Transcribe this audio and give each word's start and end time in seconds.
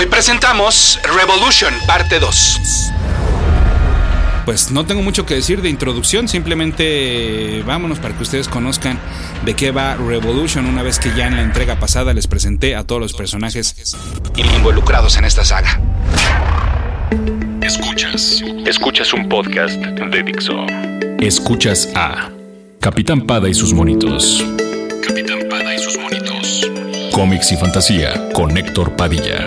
Hoy 0.00 0.06
presentamos 0.06 0.98
Revolution, 1.14 1.74
parte 1.86 2.18
2. 2.20 2.60
Pues 4.46 4.70
no 4.70 4.86
tengo 4.86 5.02
mucho 5.02 5.26
que 5.26 5.34
decir 5.34 5.60
de 5.60 5.68
introducción, 5.68 6.26
simplemente 6.26 7.62
vámonos 7.66 7.98
para 7.98 8.16
que 8.16 8.22
ustedes 8.22 8.48
conozcan 8.48 8.98
de 9.44 9.52
qué 9.52 9.72
va 9.72 9.96
Revolution 9.96 10.64
una 10.64 10.82
vez 10.82 10.98
que 10.98 11.14
ya 11.14 11.26
en 11.26 11.36
la 11.36 11.42
entrega 11.42 11.78
pasada 11.78 12.14
les 12.14 12.28
presenté 12.28 12.76
a 12.76 12.84
todos 12.84 12.98
los 12.98 13.12
personajes 13.12 13.76
involucrados 14.56 15.18
en 15.18 15.26
esta 15.26 15.44
saga. 15.44 15.78
Escuchas. 17.60 18.42
Escuchas 18.64 19.12
un 19.12 19.28
podcast 19.28 19.74
de 19.74 20.22
Dixo. 20.22 20.64
Escuchas 21.18 21.90
a 21.94 22.30
Capitán 22.80 23.26
Pada 23.26 23.50
y 23.50 23.52
sus 23.52 23.74
monitos. 23.74 24.42
Capitán 25.06 25.40
Pada 25.50 25.74
y 25.74 25.78
sus 25.78 25.98
monitos. 25.98 26.70
Cómics 27.12 27.52
y 27.52 27.58
fantasía 27.58 28.30
con 28.32 28.56
Héctor 28.56 28.96
Padilla. 28.96 29.46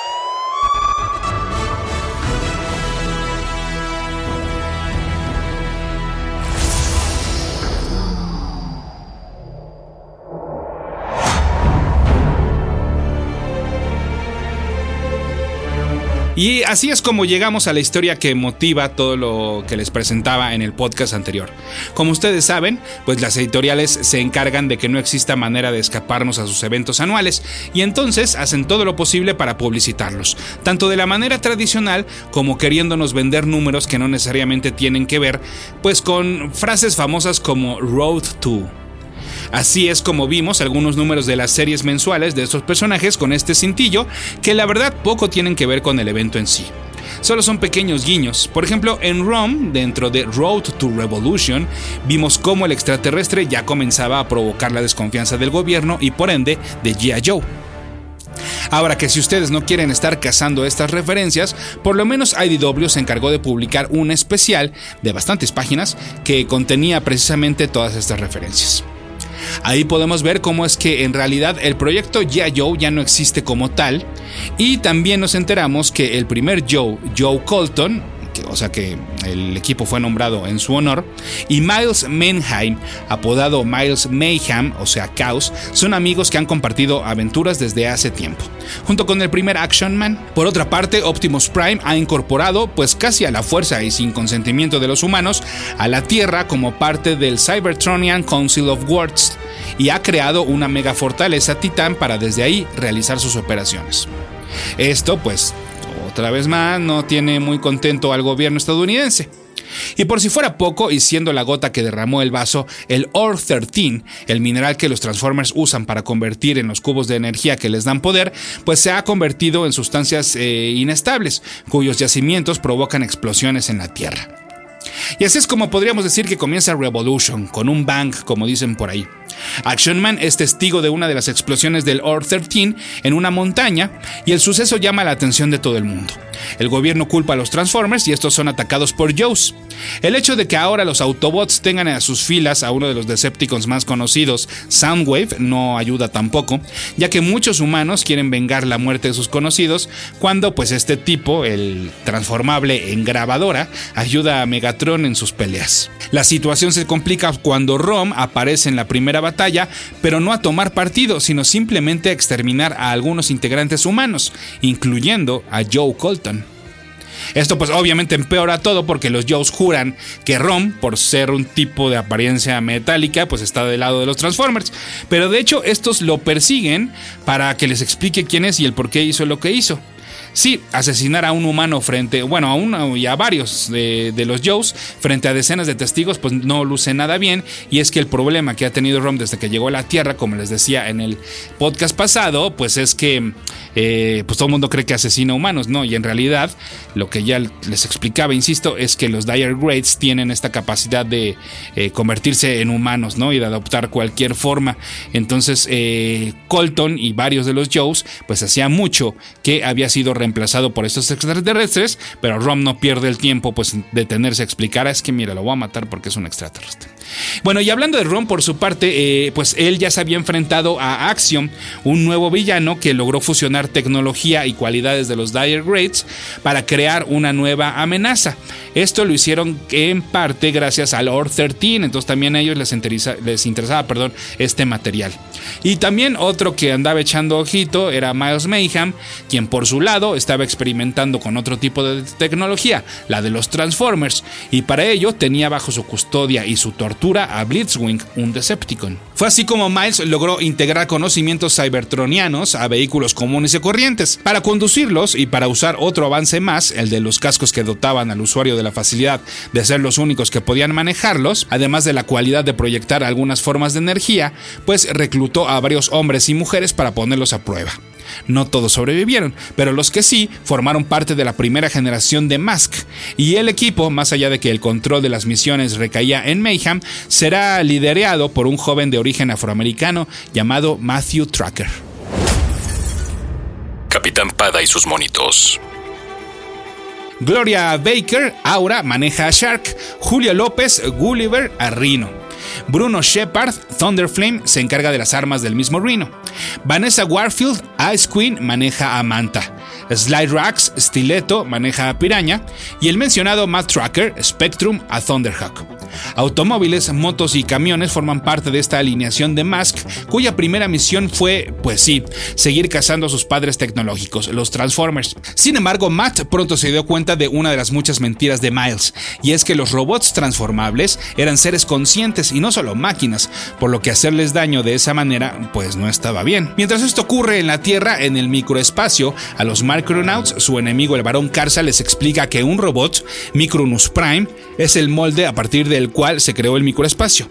Y 16.41 16.63
así 16.63 16.89
es 16.89 17.03
como 17.03 17.25
llegamos 17.25 17.67
a 17.67 17.73
la 17.73 17.81
historia 17.81 18.17
que 18.17 18.33
motiva 18.33 18.95
todo 18.95 19.15
lo 19.15 19.63
que 19.67 19.77
les 19.77 19.91
presentaba 19.91 20.55
en 20.55 20.63
el 20.63 20.73
podcast 20.73 21.13
anterior. 21.13 21.51
Como 21.93 22.09
ustedes 22.09 22.45
saben, 22.45 22.79
pues 23.05 23.21
las 23.21 23.37
editoriales 23.37 23.91
se 24.01 24.21
encargan 24.21 24.67
de 24.67 24.79
que 24.79 24.89
no 24.89 24.97
exista 24.97 25.35
manera 25.35 25.71
de 25.71 25.77
escaparnos 25.77 26.39
a 26.39 26.47
sus 26.47 26.63
eventos 26.63 26.99
anuales 26.99 27.43
y 27.75 27.81
entonces 27.81 28.35
hacen 28.35 28.65
todo 28.65 28.85
lo 28.85 28.95
posible 28.95 29.35
para 29.35 29.59
publicitarlos, 29.59 30.35
tanto 30.63 30.89
de 30.89 30.97
la 30.97 31.05
manera 31.05 31.39
tradicional 31.39 32.07
como 32.31 32.57
queriéndonos 32.57 33.13
vender 33.13 33.45
números 33.45 33.85
que 33.85 33.99
no 33.99 34.07
necesariamente 34.07 34.71
tienen 34.71 35.05
que 35.05 35.19
ver 35.19 35.39
pues 35.83 36.01
con 36.01 36.51
frases 36.55 36.95
famosas 36.95 37.39
como 37.39 37.79
Road 37.79 38.23
to 38.39 38.67
Así 39.51 39.89
es 39.89 40.01
como 40.01 40.27
vimos 40.27 40.61
algunos 40.61 40.95
números 40.95 41.25
de 41.25 41.35
las 41.35 41.51
series 41.51 41.83
mensuales 41.83 42.35
de 42.35 42.43
estos 42.43 42.63
personajes 42.63 43.17
con 43.17 43.33
este 43.33 43.55
cintillo, 43.55 44.07
que 44.41 44.53
la 44.53 44.65
verdad 44.65 44.93
poco 45.03 45.29
tienen 45.29 45.55
que 45.55 45.65
ver 45.65 45.81
con 45.81 45.99
el 45.99 46.07
evento 46.07 46.39
en 46.39 46.47
sí. 46.47 46.65
Solo 47.19 47.41
son 47.41 47.57
pequeños 47.57 48.05
guiños. 48.05 48.47
Por 48.47 48.63
ejemplo, 48.63 48.97
en 49.01 49.25
Rome, 49.25 49.71
dentro 49.71 50.09
de 50.09 50.23
Road 50.23 50.63
to 50.77 50.89
Revolution, 50.89 51.67
vimos 52.07 52.37
cómo 52.37 52.65
el 52.65 52.71
extraterrestre 52.71 53.47
ya 53.47 53.65
comenzaba 53.65 54.19
a 54.19 54.27
provocar 54.27 54.71
la 54.71 54.81
desconfianza 54.81 55.37
del 55.37 55.49
gobierno 55.49 55.97
y 55.99 56.11
por 56.11 56.29
ende 56.29 56.57
de 56.83 56.95
G.I. 56.95 57.21
Joe. 57.25 57.41
Ahora 58.69 58.97
que 58.97 59.09
si 59.09 59.19
ustedes 59.19 59.51
no 59.51 59.65
quieren 59.65 59.91
estar 59.91 60.19
cazando 60.19 60.65
estas 60.65 60.91
referencias, 60.91 61.55
por 61.83 61.95
lo 61.97 62.05
menos 62.05 62.35
IDW 62.41 62.87
se 62.87 63.01
encargó 63.01 63.29
de 63.29 63.39
publicar 63.39 63.87
un 63.91 64.11
especial 64.11 64.71
de 65.01 65.11
bastantes 65.11 65.51
páginas 65.51 65.97
que 66.23 66.47
contenía 66.47 67.01
precisamente 67.01 67.67
todas 67.67 67.95
estas 67.95 68.19
referencias. 68.19 68.85
Ahí 69.63 69.83
podemos 69.83 70.23
ver 70.23 70.41
cómo 70.41 70.65
es 70.65 70.77
que 70.77 71.03
en 71.03 71.13
realidad 71.13 71.57
el 71.61 71.75
proyecto 71.75 72.21
G.I. 72.21 72.53
Joe 72.55 72.77
ya 72.77 72.91
no 72.91 73.01
existe 73.01 73.43
como 73.43 73.69
tal 73.69 74.05
y 74.57 74.77
también 74.77 75.19
nos 75.19 75.35
enteramos 75.35 75.91
que 75.91 76.17
el 76.17 76.25
primer 76.25 76.63
Joe, 76.69 76.97
Joe 77.17 77.43
Colton, 77.43 78.01
o 78.47 78.55
sea 78.55 78.71
que 78.71 78.97
el 79.25 79.55
equipo 79.57 79.85
fue 79.85 79.99
nombrado 79.99 80.47
en 80.47 80.59
su 80.59 80.73
honor, 80.73 81.05
y 81.47 81.61
Miles 81.61 82.07
Menheim, 82.07 82.77
apodado 83.09 83.63
Miles 83.63 84.09
Mayhem, 84.09 84.73
o 84.79 84.85
sea 84.85 85.07
Caos, 85.07 85.53
son 85.73 85.93
amigos 85.93 86.29
que 86.29 86.37
han 86.37 86.45
compartido 86.45 87.03
aventuras 87.03 87.59
desde 87.59 87.87
hace 87.87 88.11
tiempo, 88.11 88.43
junto 88.85 89.05
con 89.05 89.21
el 89.21 89.29
primer 89.29 89.57
Action 89.57 89.95
Man. 89.97 90.19
Por 90.33 90.47
otra 90.47 90.69
parte, 90.69 91.03
Optimus 91.03 91.49
Prime 91.49 91.79
ha 91.83 91.97
incorporado, 91.97 92.67
pues 92.67 92.95
casi 92.95 93.25
a 93.25 93.31
la 93.31 93.43
fuerza 93.43 93.83
y 93.83 93.91
sin 93.91 94.11
consentimiento 94.11 94.79
de 94.79 94.87
los 94.87 95.03
humanos, 95.03 95.43
a 95.77 95.87
la 95.87 96.03
Tierra 96.03 96.47
como 96.47 96.73
parte 96.73 97.15
del 97.15 97.39
Cybertronian 97.39 98.23
Council 98.23 98.69
of 98.69 98.89
Worlds 98.89 99.37
y 99.77 99.89
ha 99.89 100.01
creado 100.01 100.43
una 100.43 100.67
mega 100.67 100.93
fortaleza 100.93 101.55
titán 101.55 101.95
para 101.95 102.17
desde 102.17 102.43
ahí 102.43 102.67
realizar 102.75 103.19
sus 103.19 103.35
operaciones. 103.35 104.07
Esto, 104.77 105.17
pues, 105.17 105.53
otra 106.09 106.31
vez 106.31 106.47
más, 106.47 106.79
no 106.79 107.05
tiene 107.05 107.39
muy 107.39 107.59
contento 107.59 108.13
al 108.13 108.21
gobierno 108.21 108.57
estadounidense. 108.57 109.29
Y 109.95 110.05
por 110.05 110.21
si 110.21 110.29
fuera 110.29 110.57
poco, 110.57 110.91
y 110.91 110.99
siendo 110.99 111.33
la 111.33 111.43
gota 111.43 111.71
que 111.71 111.83
derramó 111.83 112.21
el 112.21 112.31
vaso, 112.31 112.67
el 112.87 113.09
Or 113.13 113.39
13, 113.39 114.03
el 114.27 114.41
mineral 114.41 114.77
que 114.77 114.89
los 114.89 115.01
Transformers 115.01 115.53
usan 115.55 115.85
para 115.85 116.03
convertir 116.03 116.57
en 116.57 116.67
los 116.67 116.81
cubos 116.81 117.07
de 117.07 117.15
energía 117.15 117.55
que 117.55 117.69
les 117.69 117.83
dan 117.83 118.01
poder, 118.01 118.33
pues 118.65 118.79
se 118.79 118.91
ha 118.91 119.03
convertido 119.03 119.65
en 119.65 119.73
sustancias 119.73 120.35
eh, 120.35 120.71
inestables, 120.75 121.41
cuyos 121.69 121.97
yacimientos 121.97 122.59
provocan 122.59 123.03
explosiones 123.03 123.69
en 123.69 123.77
la 123.77 123.93
Tierra. 123.93 124.35
Y 125.19 125.25
así 125.25 125.37
es 125.37 125.47
como 125.47 125.69
podríamos 125.69 126.03
decir 126.03 126.25
que 126.25 126.37
comienza 126.37 126.75
Revolution, 126.75 127.47
con 127.47 127.69
un 127.69 127.85
bang, 127.85 128.13
como 128.25 128.45
dicen 128.45 128.75
por 128.75 128.89
ahí. 128.89 129.07
Action 129.63 129.99
Man 129.99 130.17
es 130.21 130.37
testigo 130.37 130.81
de 130.81 130.89
una 130.89 131.07
de 131.07 131.15
las 131.15 131.27
explosiones 131.27 131.85
del 131.85 132.01
Or 132.03 132.25
13 132.25 132.75
en 133.03 133.13
una 133.13 133.31
montaña 133.31 133.91
y 134.25 134.31
el 134.31 134.39
suceso 134.39 134.77
llama 134.77 135.03
la 135.03 135.11
atención 135.11 135.51
de 135.51 135.59
todo 135.59 135.77
el 135.77 135.83
mundo. 135.83 136.13
El 136.59 136.69
gobierno 136.69 137.07
culpa 137.07 137.33
a 137.33 137.35
los 137.35 137.49
Transformers 137.49 138.07
y 138.07 138.13
estos 138.13 138.33
son 138.33 138.47
atacados 138.47 138.93
por 138.93 139.17
Joes. 139.17 139.53
El 140.01 140.15
hecho 140.15 140.35
de 140.35 140.47
que 140.47 140.57
ahora 140.57 140.85
los 140.85 141.01
Autobots 141.01 141.61
tengan 141.61 141.87
a 141.87 142.01
sus 142.01 142.21
filas 142.21 142.63
a 142.63 142.71
uno 142.71 142.87
de 142.87 142.93
los 142.93 143.07
Decepticons 143.07 143.67
más 143.67 143.85
conocidos, 143.85 144.47
Soundwave, 144.67 145.37
no 145.39 145.77
ayuda 145.77 146.09
tampoco, 146.09 146.59
ya 146.97 147.09
que 147.09 147.21
muchos 147.21 147.59
humanos 147.59 148.03
quieren 148.03 148.29
vengar 148.29 148.65
la 148.67 148.77
muerte 148.77 149.07
de 149.09 149.13
sus 149.13 149.27
conocidos 149.27 149.89
cuando 150.19 150.53
pues 150.55 150.71
este 150.71 150.97
tipo, 150.97 151.45
el 151.45 151.91
transformable 152.03 152.91
en 152.91 153.03
grabadora, 153.03 153.69
ayuda 153.95 154.41
a 154.41 154.45
Megatron 154.45 155.05
en 155.05 155.15
sus 155.15 155.31
peleas. 155.31 155.89
La 156.11 156.23
situación 156.23 156.73
se 156.73 156.85
complica 156.85 157.31
cuando 157.33 157.77
Rom 157.77 158.13
aparece 158.15 158.69
en 158.69 158.75
la 158.75 158.87
primera 158.87 159.20
batalla, 159.21 159.69
pero 160.01 160.19
no 160.19 160.33
a 160.33 160.41
tomar 160.41 160.73
partido, 160.73 161.19
sino 161.19 161.43
simplemente 161.43 162.09
a 162.09 162.13
exterminar 162.13 162.73
a 162.77 162.91
algunos 162.91 163.31
integrantes 163.31 163.85
humanos, 163.85 164.33
incluyendo 164.61 165.43
a 165.49 165.61
Joe 165.63 165.95
Colton. 165.95 166.43
Esto 167.33 167.57
pues 167.57 167.69
obviamente 167.69 168.15
empeora 168.15 168.57
todo 168.57 168.85
porque 168.85 169.09
los 169.09 169.25
Joes 169.27 169.51
juran 169.51 169.95
que 170.25 170.37
Rom, 170.37 170.73
por 170.73 170.97
ser 170.97 171.31
un 171.31 171.45
tipo 171.45 171.89
de 171.89 171.97
apariencia 171.97 172.59
metálica, 172.61 173.27
pues 173.27 173.41
está 173.41 173.65
del 173.65 173.79
lado 173.81 173.99
de 173.99 174.05
los 174.05 174.17
Transformers. 174.17 174.73
Pero 175.09 175.29
de 175.29 175.39
hecho 175.39 175.63
estos 175.63 176.01
lo 176.01 176.17
persiguen 176.17 176.91
para 177.25 177.55
que 177.57 177.67
les 177.67 177.81
explique 177.81 178.25
quién 178.25 178.45
es 178.45 178.59
y 178.59 178.65
el 178.65 178.73
por 178.73 178.89
qué 178.89 179.03
hizo 179.03 179.25
lo 179.25 179.39
que 179.39 179.51
hizo. 179.51 179.79
Sí, 180.33 180.61
asesinar 180.71 181.25
a 181.25 181.31
un 181.31 181.45
humano 181.45 181.81
frente, 181.81 182.23
bueno, 182.23 182.47
a 182.47 182.55
uno 182.55 182.95
y 182.95 183.05
a 183.05 183.15
varios 183.15 183.69
de, 183.69 184.13
los 184.25 184.41
Joes 184.43 184.73
frente 184.99 185.27
a 185.27 185.33
decenas 185.33 185.67
de 185.67 185.75
testigos, 185.75 186.19
pues 186.19 186.33
no 186.33 186.63
luce 186.63 186.93
nada 186.93 187.17
bien. 187.17 187.43
Y 187.69 187.79
es 187.79 187.91
que 187.91 187.99
el 187.99 188.07
problema 188.07 188.55
que 188.55 188.65
ha 188.65 188.71
tenido 188.71 189.01
Rom 189.01 189.17
desde 189.17 189.37
que 189.37 189.49
llegó 189.49 189.67
a 189.67 189.71
la 189.71 189.83
Tierra, 189.83 190.15
como 190.15 190.35
les 190.35 190.49
decía 190.49 190.89
en 190.89 191.01
el 191.01 191.17
podcast 191.57 191.95
pasado, 191.95 192.55
pues 192.55 192.77
es 192.77 192.95
que 192.95 193.33
eh, 193.75 194.23
pues 194.25 194.37
todo 194.37 194.47
el 194.47 194.51
mundo 194.51 194.69
cree 194.69 194.85
que 194.85 194.93
asesina 194.93 195.33
humanos, 195.33 195.67
¿no? 195.67 195.83
Y 195.85 195.95
en 195.95 196.03
realidad, 196.03 196.51
lo 196.95 197.09
que 197.09 197.23
ya 197.23 197.39
les 197.39 197.85
explicaba, 197.85 198.33
insisto, 198.33 198.77
es 198.77 198.95
que 198.95 199.09
los 199.09 199.25
Dire 199.25 199.55
Grades 199.55 199.97
tienen 199.97 200.31
esta 200.31 200.51
capacidad 200.51 201.05
de 201.05 201.35
eh, 201.75 201.91
convertirse 201.91 202.61
en 202.61 202.69
humanos, 202.69 203.17
¿no? 203.17 203.33
Y 203.33 203.39
de 203.39 203.45
adoptar 203.45 203.89
cualquier 203.89 204.35
forma. 204.35 204.77
Entonces, 205.13 205.67
eh, 205.69 206.33
Colton 206.47 206.97
y 206.97 207.13
varios 207.13 207.45
de 207.45 207.53
los 207.53 207.69
Joes, 207.73 208.05
pues 208.27 208.43
hacía 208.43 208.69
mucho 208.69 209.15
que 209.43 209.63
había 209.63 209.89
sido 209.89 210.13
reemplazado 210.21 210.73
por 210.73 210.85
estos 210.85 211.09
extraterrestres, 211.09 211.97
pero 212.21 212.39
Rom 212.39 212.63
no 212.63 212.77
pierde 212.77 213.07
el 213.07 213.17
tiempo, 213.17 213.53
pues, 213.53 213.75
de 213.91 214.05
tenerse 214.05 214.43
a 214.43 214.45
explicar, 214.45 214.85
ah, 214.85 214.91
es 214.91 215.01
que 215.01 215.11
mira, 215.11 215.33
lo 215.33 215.41
voy 215.41 215.53
a 215.53 215.55
matar 215.55 215.89
porque 215.89 216.09
es 216.09 216.15
un 216.15 216.27
extraterrestre. 216.27 216.89
Bueno, 217.43 217.61
y 217.61 217.69
hablando 217.69 217.97
de 217.97 218.03
Ron, 218.03 218.27
por 218.27 218.41
su 218.41 218.57
parte, 218.57 219.27
eh, 219.27 219.31
pues 219.31 219.55
él 219.57 219.79
ya 219.79 219.91
se 219.91 220.01
había 220.01 220.17
enfrentado 220.17 220.79
a 220.79 221.09
Axiom, 221.09 221.49
un 221.83 222.05
nuevo 222.05 222.31
villano 222.31 222.79
que 222.79 222.93
logró 222.93 223.21
fusionar 223.21 223.67
tecnología 223.67 224.45
y 224.45 224.53
cualidades 224.53 225.07
de 225.07 225.15
los 225.15 225.33
Dire 225.33 225.63
Grades 225.63 226.05
para 226.43 226.65
crear 226.65 227.05
una 227.07 227.33
nueva 227.33 227.81
amenaza. 227.81 228.37
Esto 228.75 229.05
lo 229.05 229.13
hicieron 229.13 229.59
en 229.71 230.01
parte 230.01 230.51
gracias 230.51 230.93
al 230.93 231.07
Or 231.07 231.29
13, 231.29 231.75
entonces 231.77 232.05
también 232.05 232.35
a 232.35 232.39
ellos 232.39 232.57
les, 232.57 232.73
les 233.23 233.45
interesaba 233.45 233.87
perdón, 233.87 234.13
este 234.37 234.65
material. 234.65 235.11
Y 235.63 235.77
también 235.77 236.15
otro 236.15 236.55
que 236.55 236.71
andaba 236.71 237.01
echando 237.01 237.39
ojito 237.39 237.91
era 237.91 238.13
Miles 238.13 238.47
Mayhem, 238.47 238.93
quien 239.29 239.47
por 239.47 239.67
su 239.67 239.81
lado 239.81 240.15
estaba 240.15 240.43
experimentando 240.43 241.19
con 241.19 241.37
otro 241.37 241.57
tipo 241.57 241.83
de 241.83 242.03
tecnología, 242.17 242.83
la 243.07 243.21
de 243.21 243.29
los 243.29 243.49
Transformers, 243.49 244.23
y 244.51 244.61
para 244.61 244.85
ello 244.85 245.13
tenía 245.13 245.49
bajo 245.49 245.71
su 245.71 245.83
custodia 245.85 246.45
y 246.45 246.55
su 246.55 246.71
tortura 246.71 247.00
a 247.01 247.43
Blitzwing, 247.45 247.99
un 248.15 248.31
Decepticon. 248.31 248.99
Fue 249.15 249.27
así 249.27 249.43
como 249.43 249.71
Miles 249.71 250.05
logró 250.05 250.39
integrar 250.39 250.85
conocimientos 250.85 251.55
cybertronianos 251.55 252.53
a 252.53 252.67
vehículos 252.67 253.15
comunes 253.15 253.55
y 253.55 253.59
corrientes. 253.59 254.19
Para 254.21 254.41
conducirlos 254.41 255.15
y 255.15 255.25
para 255.25 255.47
usar 255.47 255.77
otro 255.79 256.05
avance 256.05 256.39
más, 256.39 256.69
el 256.69 256.91
de 256.91 256.99
los 256.99 257.17
cascos 257.17 257.51
que 257.51 257.63
dotaban 257.63 258.11
al 258.11 258.21
usuario 258.21 258.55
de 258.55 258.61
la 258.61 258.71
facilidad 258.71 259.19
de 259.51 259.65
ser 259.65 259.79
los 259.79 259.97
únicos 259.97 260.29
que 260.29 260.41
podían 260.41 260.75
manejarlos, 260.75 261.47
además 261.49 261.85
de 261.85 261.93
la 261.93 262.03
cualidad 262.03 262.45
de 262.45 262.53
proyectar 262.53 263.03
algunas 263.03 263.41
formas 263.41 263.73
de 263.73 263.79
energía, 263.79 264.33
pues 264.67 264.87
reclutó 264.93 265.49
a 265.49 265.59
varios 265.59 265.89
hombres 265.91 266.29
y 266.29 266.35
mujeres 266.35 266.71
para 266.73 266.93
ponerlos 266.93 267.33
a 267.33 267.43
prueba. 267.43 267.71
No 268.27 268.47
todos 268.47 268.73
sobrevivieron, 268.73 269.33
pero 269.55 269.71
los 269.71 269.91
que 269.91 270.03
sí 270.03 270.29
formaron 270.43 270.83
parte 270.83 271.15
de 271.15 271.25
la 271.25 271.33
primera 271.33 271.69
generación 271.69 272.27
de 272.27 272.37
Mask, 272.37 272.73
y 273.17 273.35
el 273.35 273.49
equipo, 273.49 273.89
más 273.89 274.13
allá 274.13 274.29
de 274.29 274.39
que 274.39 274.51
el 274.51 274.59
control 274.59 275.01
de 275.01 275.09
las 275.09 275.25
misiones 275.25 275.75
recaía 275.75 276.25
en 276.25 276.41
Mayhem, 276.41 276.81
será 277.07 277.61
liderado 277.63 278.31
por 278.31 278.47
un 278.47 278.57
joven 278.57 278.91
de 278.91 278.97
origen 278.97 279.31
afroamericano 279.31 280.07
llamado 280.33 280.77
Matthew 280.77 281.27
Tracker. 281.27 281.67
Capitán 283.89 284.29
Pada 284.29 284.61
y 284.61 284.67
sus 284.67 284.87
monitos. 284.87 285.59
Gloria 287.19 287.77
Baker, 287.77 288.33
Aura, 288.43 288.81
maneja 288.81 289.27
a 289.27 289.31
Shark, 289.31 289.63
Julio 289.99 290.33
López, 290.33 290.81
Gulliver, 290.97 291.51
a. 291.59 292.20
Bruno 292.67 293.01
Shepard, 293.01 293.53
Thunderflame, 293.77 294.41
se 294.45 294.59
encarga 294.59 294.91
de 294.91 294.97
las 294.97 295.13
armas 295.13 295.41
del 295.41 295.55
mismo 295.55 295.79
Rhino. 295.79 296.09
Vanessa 296.63 297.05
Warfield, 297.05 297.61
Ice 297.93 298.07
Queen, 298.11 298.37
maneja 298.45 298.97
a 298.97 299.03
Manta. 299.03 299.41
Slide 299.89 300.27
Rax, 300.27 300.73
Stiletto, 300.77 301.45
maneja 301.45 301.89
a 301.89 301.97
Piraña. 301.99 302.41
Y 302.79 302.89
el 302.89 302.97
mencionado 302.97 303.47
Matt 303.47 303.71
Tracker, 303.71 304.13
Spectrum, 304.21 304.79
a 304.89 305.01
Thunderhawk. 305.01 305.65
Automóviles, 306.15 306.91
motos 306.93 307.35
y 307.35 307.43
camiones 307.43 307.91
forman 307.91 308.23
parte 308.23 308.51
de 308.51 308.59
esta 308.59 308.79
alineación 308.79 309.35
de 309.35 309.43
Mask, 309.43 309.77
cuya 310.09 310.35
primera 310.35 310.67
misión 310.67 311.09
fue, 311.09 311.53
pues 311.63 311.81
sí, 311.81 312.03
seguir 312.35 312.69
cazando 312.69 313.07
a 313.07 313.09
sus 313.09 313.25
padres 313.25 313.57
tecnológicos, 313.57 314.27
los 314.29 314.51
Transformers. 314.51 315.15
Sin 315.35 315.57
embargo, 315.57 315.89
Matt 315.89 316.21
pronto 316.25 316.57
se 316.57 316.71
dio 316.71 316.85
cuenta 316.85 317.15
de 317.15 317.27
una 317.27 317.51
de 317.51 317.57
las 317.57 317.71
muchas 317.71 317.99
mentiras 317.99 318.41
de 318.41 318.51
Miles, 318.51 318.93
y 319.21 319.31
es 319.31 319.43
que 319.43 319.55
los 319.55 319.71
robots 319.71 320.13
transformables 320.13 320.99
eran 321.17 321.37
seres 321.37 321.65
conscientes 321.65 322.31
y 322.31 322.39
no 322.39 322.51
solo 322.51 322.75
máquinas, 322.75 323.29
por 323.59 323.69
lo 323.69 323.81
que 323.81 323.91
hacerles 323.91 324.33
daño 324.33 324.63
de 324.63 324.75
esa 324.75 324.93
manera, 324.93 325.51
pues 325.53 325.75
no 325.75 325.87
estaba 325.87 326.23
bien. 326.23 326.53
Mientras 326.57 326.81
esto 326.81 327.01
ocurre 327.01 327.39
en 327.39 327.47
la 327.47 327.61
Tierra, 327.61 328.03
en 328.03 328.17
el 328.17 328.29
microespacio, 328.29 329.13
a 329.37 329.43
los 329.43 329.63
Micronauts, 329.81 330.35
su 330.37 330.59
enemigo 330.59 330.95
el 330.95 331.01
varón 331.01 331.27
Karsa 331.27 331.63
les 331.63 331.81
explica 331.81 332.29
que 332.29 332.43
un 332.43 332.59
robot, 332.59 333.03
Micronus 333.33 333.89
Prime, 333.89 334.27
es 334.59 334.75
el 334.75 334.89
molde 334.89 335.25
a 335.25 335.33
partir 335.33 335.67
del 335.67 335.89
cual 335.89 336.21
se 336.21 336.35
creó 336.35 336.55
el 336.55 336.63
microespacio. 336.63 337.27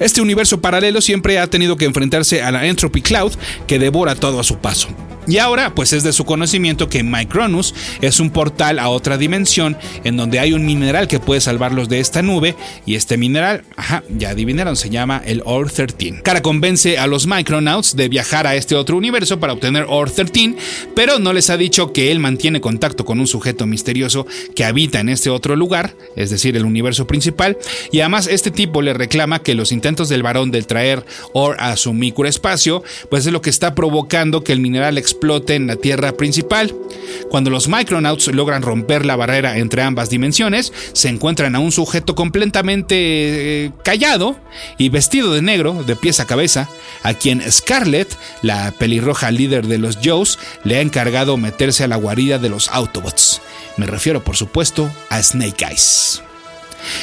Este 0.00 0.22
universo 0.22 0.62
paralelo 0.62 1.02
siempre 1.02 1.38
ha 1.38 1.48
tenido 1.48 1.76
que 1.76 1.84
enfrentarse 1.84 2.40
a 2.40 2.50
la 2.50 2.66
Entropy 2.66 3.02
Cloud 3.02 3.32
que 3.66 3.78
devora 3.78 4.14
todo 4.14 4.40
a 4.40 4.44
su 4.44 4.56
paso. 4.56 4.88
Y 5.26 5.38
ahora, 5.38 5.74
pues 5.74 5.92
es 5.92 6.02
de 6.02 6.12
su 6.12 6.24
conocimiento 6.24 6.88
que 6.88 7.04
Micronus 7.04 7.74
es 8.00 8.18
un 8.18 8.30
portal 8.30 8.80
a 8.80 8.88
otra 8.88 9.18
dimensión 9.18 9.76
en 10.02 10.16
donde 10.16 10.40
hay 10.40 10.52
un 10.52 10.66
mineral 10.66 11.06
que 11.06 11.20
puede 11.20 11.40
salvarlos 11.40 11.88
de 11.88 12.00
esta 12.00 12.22
nube. 12.22 12.56
Y 12.86 12.96
este 12.96 13.16
mineral, 13.16 13.62
ajá, 13.76 14.02
ya 14.08 14.30
adivinaron, 14.30 14.74
se 14.74 14.90
llama 14.90 15.22
el 15.24 15.42
Or 15.44 15.70
13. 15.70 16.22
Cara 16.22 16.42
convence 16.42 16.98
a 16.98 17.06
los 17.06 17.26
Micronauts 17.26 17.94
de 17.94 18.08
viajar 18.08 18.48
a 18.48 18.56
este 18.56 18.74
otro 18.74 18.96
universo 18.96 19.38
para 19.38 19.52
obtener 19.52 19.86
Or 19.88 20.10
13, 20.10 20.56
pero 20.96 21.20
no 21.20 21.32
les 21.32 21.50
ha 21.50 21.56
dicho 21.56 21.92
que 21.92 22.10
él 22.10 22.18
mantiene 22.18 22.60
contacto 22.60 23.04
con 23.04 23.20
un 23.20 23.28
sujeto 23.28 23.66
misterioso 23.66 24.26
que 24.56 24.64
habita 24.64 25.00
en 25.00 25.08
este 25.08 25.30
otro 25.30 25.54
lugar, 25.54 25.94
es 26.16 26.30
decir, 26.30 26.56
el 26.56 26.64
universo 26.64 27.06
principal. 27.06 27.58
Y 27.92 28.00
además, 28.00 28.26
este 28.26 28.50
tipo 28.50 28.82
le 28.82 28.92
reclama 28.92 29.42
que 29.42 29.54
los 29.54 29.70
intentos 29.70 30.08
del 30.08 30.22
varón 30.22 30.50
de 30.50 30.62
traer 30.62 31.04
Or 31.32 31.56
a 31.60 31.76
su 31.76 31.92
microespacio, 31.92 32.82
pues 33.08 33.26
es 33.26 33.32
lo 33.32 33.40
que 33.40 33.50
está 33.50 33.74
provocando 33.74 34.42
que 34.42 34.52
el 34.52 34.60
mineral 34.60 34.98
explote 35.12 35.54
en 35.54 35.66
la 35.66 35.76
Tierra 35.76 36.12
principal. 36.12 36.74
Cuando 37.28 37.50
los 37.50 37.68
Micronauts 37.68 38.28
logran 38.28 38.62
romper 38.62 39.06
la 39.06 39.16
barrera 39.16 39.58
entre 39.58 39.82
ambas 39.82 40.10
dimensiones, 40.10 40.72
se 40.92 41.08
encuentran 41.08 41.54
a 41.54 41.60
un 41.60 41.72
sujeto 41.72 42.14
completamente 42.14 42.96
eh, 43.66 43.72
callado 43.84 44.36
y 44.78 44.88
vestido 44.88 45.32
de 45.32 45.42
negro, 45.42 45.84
de 45.84 45.96
pies 45.96 46.20
a 46.20 46.26
cabeza, 46.26 46.68
a 47.02 47.14
quien 47.14 47.42
Scarlett, 47.50 48.16
la 48.42 48.72
pelirroja 48.72 49.30
líder 49.30 49.66
de 49.66 49.78
los 49.78 49.98
Joes, 50.02 50.38
le 50.64 50.76
ha 50.76 50.80
encargado 50.80 51.36
meterse 51.36 51.84
a 51.84 51.88
la 51.88 51.96
guarida 51.96 52.38
de 52.38 52.48
los 52.48 52.68
Autobots. 52.68 53.40
Me 53.76 53.86
refiero, 53.86 54.22
por 54.22 54.36
supuesto, 54.36 54.90
a 55.08 55.22
Snake 55.22 55.64
Eyes. 55.64 56.22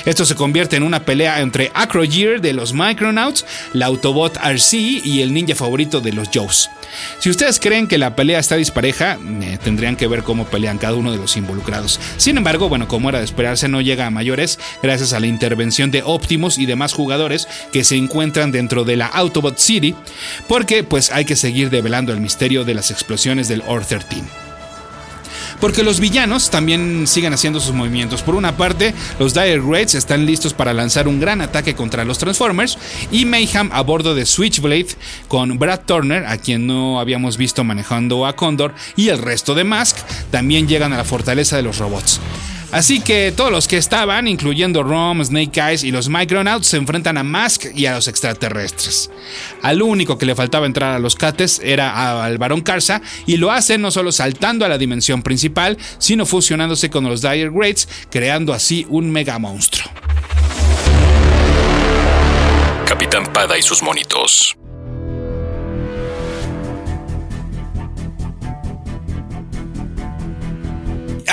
Esto 0.05 0.25
se 0.25 0.35
convierte 0.35 0.75
en 0.75 0.83
una 0.83 1.05
pelea 1.05 1.41
entre 1.41 1.71
Acrogear 1.73 2.41
de 2.41 2.53
los 2.53 2.73
Micronauts, 2.73 3.45
la 3.73 3.87
Autobot 3.87 4.37
RC 4.37 4.77
y 4.77 5.21
el 5.21 5.33
ninja 5.33 5.55
favorito 5.55 6.01
de 6.01 6.13
los 6.13 6.29
Joes. 6.33 6.69
Si 7.19 7.29
ustedes 7.29 7.59
creen 7.59 7.87
que 7.87 7.97
la 7.97 8.15
pelea 8.15 8.39
está 8.39 8.55
dispareja, 8.55 9.17
eh, 9.41 9.57
tendrían 9.63 9.95
que 9.95 10.07
ver 10.07 10.23
cómo 10.23 10.45
pelean 10.45 10.77
cada 10.77 10.95
uno 10.95 11.11
de 11.11 11.17
los 11.17 11.37
involucrados. 11.37 11.99
Sin 12.17 12.37
embargo, 12.37 12.69
bueno, 12.69 12.87
como 12.87 13.09
era 13.09 13.19
de 13.19 13.25
esperarse, 13.25 13.67
no 13.67 13.81
llega 13.81 14.05
a 14.05 14.11
mayores 14.11 14.59
gracias 14.81 15.13
a 15.13 15.19
la 15.19 15.27
intervención 15.27 15.91
de 15.91 16.03
Optimus 16.03 16.57
y 16.57 16.65
demás 16.65 16.93
jugadores 16.93 17.47
que 17.71 17.83
se 17.83 17.95
encuentran 17.95 18.51
dentro 18.51 18.83
de 18.83 18.95
la 18.95 19.07
Autobot 19.07 19.57
City, 19.57 19.95
porque 20.47 20.83
pues 20.83 21.11
hay 21.11 21.25
que 21.25 21.35
seguir 21.35 21.69
develando 21.69 22.11
el 22.11 22.19
misterio 22.19 22.63
de 22.63 22.73
las 22.73 22.91
explosiones 22.91 23.47
del 23.47 23.63
Or 23.67 23.85
13 23.85 24.48
porque 25.59 25.83
los 25.83 25.99
villanos 25.99 26.49
también 26.49 27.07
siguen 27.07 27.33
haciendo 27.33 27.59
sus 27.59 27.73
movimientos. 27.73 28.21
Por 28.21 28.35
una 28.35 28.57
parte, 28.57 28.93
los 29.19 29.33
Dire 29.33 29.59
Wraiths 29.59 29.95
están 29.95 30.25
listos 30.25 30.53
para 30.53 30.73
lanzar 30.73 31.07
un 31.07 31.19
gran 31.19 31.41
ataque 31.41 31.75
contra 31.75 32.05
los 32.05 32.17
Transformers 32.17 32.77
y 33.11 33.25
Mayhem 33.25 33.69
a 33.71 33.81
bordo 33.81 34.15
de 34.15 34.25
Switchblade 34.25 34.95
con 35.27 35.59
Brad 35.59 35.81
Turner, 35.85 36.25
a 36.25 36.37
quien 36.37 36.67
no 36.67 36.99
habíamos 36.99 37.37
visto 37.37 37.63
manejando 37.63 38.25
a 38.25 38.35
Condor, 38.35 38.73
y 38.95 39.09
el 39.09 39.19
resto 39.19 39.55
de 39.55 39.63
Mask 39.63 39.97
también 40.31 40.67
llegan 40.67 40.93
a 40.93 40.97
la 40.97 41.03
fortaleza 41.03 41.55
de 41.55 41.63
los 41.63 41.77
robots. 41.77 42.19
Así 42.71 42.99
que 42.99 43.33
todos 43.35 43.51
los 43.51 43.67
que 43.67 43.77
estaban, 43.77 44.27
incluyendo 44.27 44.83
Rom, 44.83 45.23
Snake 45.23 45.59
Eyes 45.59 45.83
y 45.83 45.91
los 45.91 46.07
Micronauts, 46.07 46.67
se 46.67 46.77
enfrentan 46.77 47.17
a 47.17 47.23
Mask 47.23 47.65
y 47.75 47.87
a 47.87 47.95
los 47.95 48.07
extraterrestres. 48.07 49.09
Al 49.63 49.81
único 49.81 50.19
que 50.19 50.27
le 50.27 50.35
faltaba 50.35 50.67
entrar 50.67 50.93
a 50.93 50.99
los 50.99 51.15
Cates 51.15 51.59
era 51.63 52.23
al 52.23 52.37
Barón 52.37 52.61
Karsa, 52.61 53.01
y 53.25 53.37
lo 53.37 53.51
hace 53.51 53.79
no 53.79 53.89
solo 53.89 54.11
saltando 54.11 54.65
a 54.65 54.69
la 54.69 54.77
dimensión 54.77 55.23
principal, 55.23 55.77
sino 55.97 56.27
fusionándose 56.27 56.91
con 56.91 57.05
los 57.05 57.23
Dire 57.23 57.49
Greats, 57.49 57.87
creando 58.11 58.53
así 58.53 58.85
un 58.89 59.09
mega 59.09 59.39
monstruo. 59.39 59.89
Capitán 62.85 63.25
Pada 63.33 63.57
y 63.57 63.63
sus 63.63 63.81
monitos. 63.81 64.55